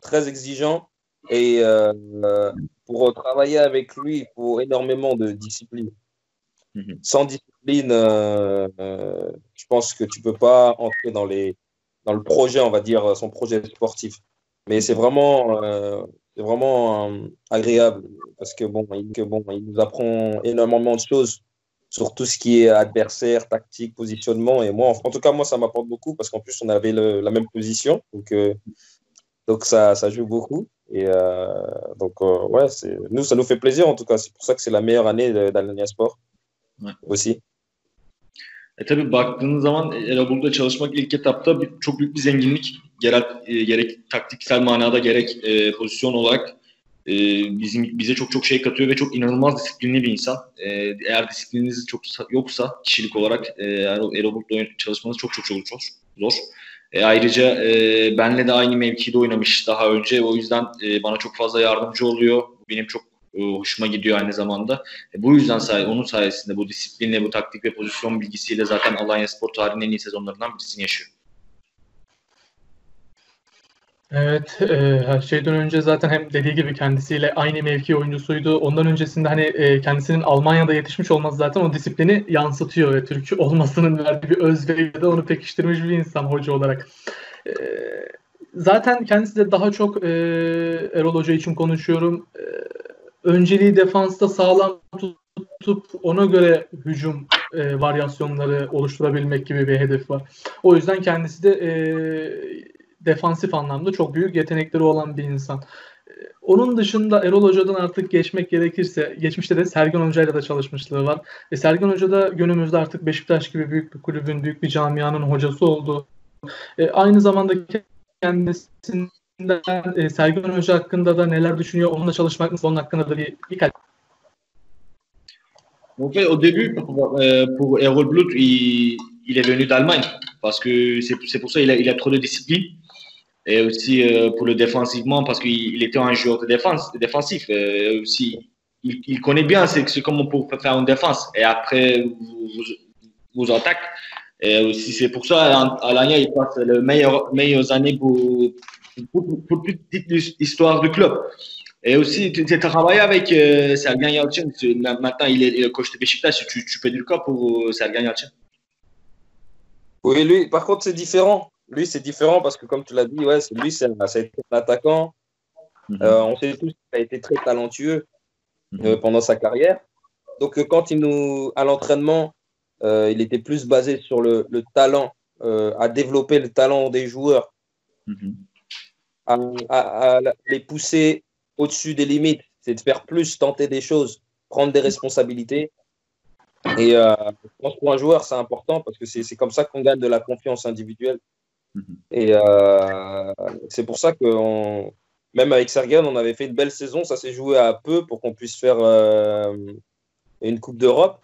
très 0.00 0.26
exigeant 0.28 0.88
et 1.28 1.60
euh, 1.62 2.52
pour 2.86 3.12
travailler 3.12 3.58
avec 3.58 3.96
lui, 3.96 4.20
il 4.20 4.26
faut 4.34 4.60
énormément 4.60 5.16
de 5.16 5.32
discipline. 5.32 5.90
Mm 6.74 6.80
-hmm. 6.80 6.98
Sans 7.02 7.24
discipline, 7.24 7.53
je 7.66 9.64
pense 9.68 9.94
que 9.94 10.04
tu 10.04 10.20
peux 10.22 10.34
pas 10.34 10.74
entrer 10.78 11.10
dans, 11.12 11.24
les, 11.24 11.56
dans 12.04 12.12
le 12.12 12.22
projet, 12.22 12.60
on 12.60 12.70
va 12.70 12.80
dire, 12.80 13.16
son 13.16 13.30
projet 13.30 13.64
sportif. 13.64 14.18
Mais 14.68 14.80
c'est 14.80 14.94
vraiment 14.94 15.60
c'est 16.36 16.42
vraiment 16.42 17.10
euh, 17.10 17.28
agréable 17.50 18.02
parce 18.38 18.54
que 18.54 18.64
bon, 18.64 18.86
il, 18.92 19.12
que 19.12 19.22
bon, 19.22 19.44
il 19.50 19.64
nous 19.64 19.80
apprend 19.80 20.42
énormément 20.42 20.96
de 20.96 21.00
choses 21.00 21.42
sur 21.90 22.14
tout 22.14 22.26
ce 22.26 22.38
qui 22.38 22.62
est 22.62 22.68
adversaire, 22.68 23.48
tactique, 23.48 23.94
positionnement. 23.94 24.62
Et 24.62 24.72
moi, 24.72 24.88
en, 24.88 25.00
en 25.04 25.10
tout 25.10 25.20
cas, 25.20 25.30
moi, 25.30 25.44
ça 25.44 25.56
m'apporte 25.58 25.86
beaucoup 25.86 26.14
parce 26.14 26.30
qu'en 26.30 26.40
plus, 26.40 26.60
on 26.62 26.68
avait 26.68 26.90
le, 26.90 27.20
la 27.20 27.30
même 27.30 27.46
position. 27.52 28.02
Donc, 28.12 28.32
euh, 28.32 28.54
donc 29.46 29.64
ça, 29.64 29.94
ça 29.94 30.10
joue 30.10 30.26
beaucoup. 30.26 30.66
Et 30.90 31.04
euh, 31.06 31.62
donc, 31.98 32.20
ouais, 32.20 32.66
nous, 33.10 33.22
ça 33.22 33.36
nous 33.36 33.44
fait 33.44 33.58
plaisir 33.58 33.88
en 33.88 33.94
tout 33.94 34.04
cas. 34.04 34.18
C'est 34.18 34.32
pour 34.32 34.44
ça 34.44 34.54
que 34.54 34.60
c'est 34.60 34.72
la 34.72 34.80
meilleure 34.80 35.06
année 35.06 35.32
d'Alania 35.52 35.86
Sport 35.86 36.18
ouais. 36.82 36.92
aussi. 37.06 37.40
E 38.78 38.84
tabii 38.84 39.12
baktığınız 39.12 39.62
zaman 39.62 39.92
Erol'da 39.92 40.52
çalışmak 40.52 40.94
ilk 40.94 41.14
etapta 41.14 41.60
bir, 41.60 41.68
çok 41.80 41.98
büyük 41.98 42.14
bir 42.14 42.20
zenginlik. 42.20 42.78
Gerek, 43.00 43.24
e, 43.46 43.64
gerek 43.64 44.10
taktiksel 44.10 44.60
manada 44.60 44.98
gerek 44.98 45.36
e, 45.44 45.72
pozisyon 45.72 46.12
olarak 46.12 46.56
e, 47.06 47.12
bizim 47.58 47.98
bize 47.98 48.14
çok 48.14 48.30
çok 48.30 48.44
şey 48.44 48.62
katıyor 48.62 48.90
ve 48.90 48.96
çok 48.96 49.16
inanılmaz 49.16 49.64
disiplinli 49.64 50.02
bir 50.02 50.12
insan. 50.12 50.36
E, 50.58 50.70
eğer 51.08 51.30
disiplininiz 51.30 51.86
çok 51.86 52.00
yoksa 52.30 52.74
kişilik 52.84 53.16
olarak 53.16 53.46
e, 53.58 53.64
Erol'da 53.64 54.66
çalışmanız 54.78 55.16
çok 55.16 55.32
çok 55.32 55.44
çok 55.44 55.80
zor. 56.18 56.32
E, 56.92 57.04
ayrıca 57.04 57.64
e, 57.64 58.18
benle 58.18 58.46
de 58.46 58.52
aynı 58.52 58.76
mevkide 58.76 59.18
oynamış 59.18 59.66
daha 59.66 59.90
önce. 59.90 60.22
O 60.22 60.36
yüzden 60.36 60.64
e, 60.82 61.02
bana 61.02 61.16
çok 61.16 61.36
fazla 61.36 61.60
yardımcı 61.60 62.06
oluyor. 62.06 62.42
Benim 62.68 62.86
çok 62.86 63.13
hoşuma 63.34 63.86
gidiyor 63.86 64.20
aynı 64.20 64.32
zamanda. 64.32 64.84
E, 65.14 65.22
bu 65.22 65.34
yüzden 65.34 65.58
say 65.58 65.86
onun 65.86 66.02
sayesinde 66.02 66.56
bu 66.56 66.68
disiplinle, 66.68 67.24
bu 67.24 67.30
taktik 67.30 67.64
ve 67.64 67.74
pozisyon 67.74 68.20
bilgisiyle 68.20 68.64
zaten 68.64 68.94
Alanya 68.94 69.28
Spor 69.28 69.48
tarihinin 69.48 69.84
en 69.84 69.90
iyi 69.90 70.00
sezonlarından 70.00 70.54
birisini 70.54 70.82
yaşıyor. 70.82 71.10
Evet, 74.16 74.58
e, 74.62 75.02
her 75.06 75.20
şeyden 75.20 75.54
önce 75.54 75.82
zaten 75.82 76.10
hem 76.10 76.32
dediği 76.32 76.54
gibi 76.54 76.74
kendisiyle 76.74 77.34
aynı 77.34 77.62
mevki 77.62 77.96
oyuncusuydu. 77.96 78.58
Ondan 78.58 78.86
öncesinde 78.86 79.28
hani 79.28 79.42
e, 79.42 79.80
kendisinin 79.80 80.22
Almanya'da 80.22 80.74
yetişmiş 80.74 81.10
olması 81.10 81.36
zaten 81.36 81.60
o 81.60 81.72
disiplini 81.72 82.24
yansıtıyor 82.28 82.94
ve 82.94 83.04
Türkçü 83.04 83.36
olmasının 83.38 83.98
verdiği 83.98 84.30
bir 84.30 84.36
özveriyle 84.36 85.00
de 85.00 85.06
onu 85.06 85.24
pekiştirmiş 85.24 85.82
bir 85.82 85.90
insan 85.90 86.24
hoca 86.24 86.52
olarak. 86.52 86.88
E, 87.46 87.52
zaten 88.54 89.04
kendisi 89.04 89.36
de 89.36 89.50
daha 89.50 89.70
çok 89.72 90.04
e, 90.04 90.08
Erol 90.94 91.14
Hoca 91.14 91.34
için 91.34 91.54
konuşuyorum. 91.54 92.26
E, 92.36 92.43
önceliği 93.24 93.76
defansta 93.76 94.28
sağlam 94.28 94.80
tutup 95.62 95.86
ona 96.02 96.24
göre 96.24 96.68
hücum 96.84 97.26
e, 97.52 97.80
varyasyonları 97.80 98.68
oluşturabilmek 98.72 99.46
gibi 99.46 99.68
bir 99.68 99.78
hedef 99.78 100.10
var. 100.10 100.22
O 100.62 100.76
yüzden 100.76 101.02
kendisi 101.02 101.42
de 101.42 101.50
e, 101.50 101.70
defansif 103.00 103.54
anlamda 103.54 103.92
çok 103.92 104.14
büyük 104.14 104.36
yetenekleri 104.36 104.82
olan 104.82 105.16
bir 105.16 105.24
insan. 105.24 105.62
E, 106.08 106.12
onun 106.42 106.76
dışında 106.76 107.24
Erol 107.24 107.42
Hoca'dan 107.42 107.74
artık 107.74 108.10
geçmek 108.10 108.50
gerekirse, 108.50 109.16
geçmişte 109.20 109.56
de 109.56 109.64
Sergen 109.64 110.06
Hoca'yla 110.06 110.34
da 110.34 110.42
çalışmışlığı 110.42 111.06
var. 111.06 111.20
E, 111.52 111.56
Sergen 111.56 111.88
Hoca 111.88 112.10
da 112.10 112.28
günümüzde 112.28 112.78
artık 112.78 113.06
Beşiktaş 113.06 113.50
gibi 113.50 113.70
büyük 113.70 113.94
bir 113.94 114.02
kulübün, 114.02 114.42
büyük 114.42 114.62
bir 114.62 114.68
camianın 114.68 115.22
hocası 115.22 115.66
oldu. 115.66 116.06
E, 116.78 116.90
aynı 116.90 117.20
zamanda 117.20 117.54
kendisinin 118.22 119.10
e, 119.96 120.08
Sergen 120.10 120.56
Hoca 120.56 120.74
hakkında 120.74 121.18
da 121.18 121.26
neler 121.26 121.58
düşünüyor, 121.58 121.90
onunla 121.90 122.12
çalışmak 122.12 122.52
nasıl, 122.52 122.68
onun 122.68 122.76
hakkında 122.76 123.10
da 123.10 123.18
bir 123.18 123.34
birkaç. 123.50 123.72
En 125.98 126.10
fait, 126.10 126.26
au 126.26 126.42
début, 126.42 126.74
pour, 126.74 127.20
euh, 127.20 127.46
pour 127.56 128.10
Blut, 128.10 128.32
il, 128.34 128.98
est 129.38 129.46
venu 129.46 129.68
d'Allemagne 129.68 130.02
parce 130.42 130.58
que 130.58 131.00
c'est 131.00 131.40
pour 131.40 131.50
ça 131.50 131.60
qu'il 131.60 131.70
a, 131.70 131.76
il 131.76 131.88
a 131.88 131.94
trop 131.94 132.10
de 132.10 132.16
discipline. 132.16 132.64
Et 133.46 133.60
aussi 133.60 134.02
euh, 134.02 134.30
pour 134.30 134.46
le 134.46 134.54
défensivement, 134.54 135.22
parce 135.22 135.38
qu'il 135.38 135.82
était 135.82 135.98
un 135.98 136.14
joueur 136.14 136.40
de 136.40 136.46
défense, 136.46 136.90
défensif. 136.98 137.46
Euh, 137.50 138.02
il, 138.82 139.20
connaît 139.20 139.44
bien 139.44 139.66
c'est 139.66 140.02
comment 140.02 140.26
peut 140.26 140.58
faire 140.58 140.78
une 140.78 140.84
défense. 140.84 141.30
Et 141.36 141.44
après, 141.44 142.02
vous, 142.02 142.50
vous. 143.34 143.46
Et 144.40 144.64
aussi, 144.64 144.92
c'est 144.92 145.10
pour 145.10 145.24
ça, 145.26 145.78
Alanya, 145.82 146.18
il 146.18 146.32
passe 146.32 146.56
les 146.56 146.80
meilleures, 146.80 147.32
meilleures 147.32 147.70
années 147.70 147.96
pour, 147.96 148.18
pour, 149.12 149.26
pour, 149.46 149.62
toute 149.62 150.08
l'histoire 150.40 150.80
du 150.80 150.90
club. 150.90 151.18
Et 151.82 151.96
aussi, 151.96 152.32
tu 152.32 152.54
as 152.54 152.58
travaillé 152.58 153.00
avec 153.00 153.30
euh, 153.30 153.76
Sergen 153.76 154.10
Yalçın. 154.10 154.50
Maintenant, 155.00 155.26
il 155.26 155.42
est 155.42 155.60
le 155.60 155.68
coach 155.68 155.92
de 155.92 155.98
Beşiktaş. 155.98 156.46
Tu, 156.46 156.64
tu 156.64 156.80
peux 156.80 156.90
dire 156.90 157.04
quoi 157.04 157.24
pour 157.24 157.72
Sergen 157.74 158.04
Yalçın 158.04 158.30
Oui, 160.02 160.24
lui, 160.24 160.48
par 160.48 160.64
contre, 160.64 160.84
c'est 160.84 160.94
différent. 160.94 161.50
Lui, 161.68 161.86
c'est 161.86 162.00
différent 162.00 162.40
parce 162.40 162.56
que, 162.56 162.66
comme 162.66 162.84
tu 162.84 162.94
l'as 162.94 163.04
dit, 163.04 163.24
ouais, 163.24 163.38
lui, 163.52 163.70
c'est 163.70 163.86
un 163.86 163.96
attaquant. 164.50 165.14
Euh, 165.90 166.22
on 166.22 166.36
sait 166.36 166.52
tous 166.52 166.68
qu'il 166.68 166.94
a 166.94 166.98
été 166.98 167.20
très 167.20 167.36
talentueux 167.44 168.06
euh, 168.82 168.96
pendant 168.96 169.20
sa 169.20 169.36
carrière. 169.36 169.78
Donc, 170.40 170.58
euh, 170.58 170.64
quand 170.64 170.90
il 170.90 171.00
nous, 171.00 171.52
à 171.56 171.64
l'entraînement, 171.64 172.34
il 172.82 173.20
était 173.22 173.38
plus 173.38 173.64
basé 173.66 173.98
sur 173.98 174.20
le, 174.20 174.46
talent, 174.74 175.14
à 175.40 175.88
développer 175.88 176.38
le 176.38 176.50
talent 176.50 176.90
des 176.90 177.06
joueurs, 177.06 177.54
à, 179.26 180.20
les 180.46 180.60
pousser 180.60 181.24
au-dessus 181.56 181.94
des 181.94 182.04
limites, 182.04 182.42
c'est 182.60 182.74
de 182.74 182.80
faire 182.80 183.04
plus, 183.04 183.38
tenter 183.38 183.68
des 183.68 183.80
choses, 183.80 184.22
prendre 184.48 184.72
des 184.72 184.80
responsabilités. 184.80 185.70
Et 186.78 186.90
je 186.90 187.34
pense 187.60 187.76
pour 187.76 187.92
un 187.92 187.98
joueur, 187.98 188.24
c'est 188.24 188.34
important 188.34 188.80
parce 188.80 188.98
que 188.98 189.04
c'est 189.06 189.36
comme 189.36 189.50
ça 189.50 189.64
qu'on 189.64 189.82
gagne 189.82 189.98
de 189.98 190.06
la 190.06 190.20
confiance 190.20 190.66
individuelle. 190.66 191.18
Et 192.10 192.32
c'est 193.68 193.84
pour 193.84 193.98
ça 193.98 194.12
que 194.12 194.90
même 195.34 195.52
avec 195.52 195.68
Sergen, 195.68 196.06
on 196.06 196.16
avait 196.16 196.34
fait 196.34 196.46
une 196.46 196.54
belle 196.54 196.70
saison. 196.70 197.04
Ça 197.04 197.16
s'est 197.16 197.32
joué 197.32 197.58
à 197.58 197.74
peu 197.74 198.06
pour 198.06 198.20
qu'on 198.20 198.34
puisse 198.34 198.56
faire 198.56 198.78
euh, 198.78 199.54
une 200.40 200.60
Coupe 200.60 200.78
d'Europe. 200.78 201.20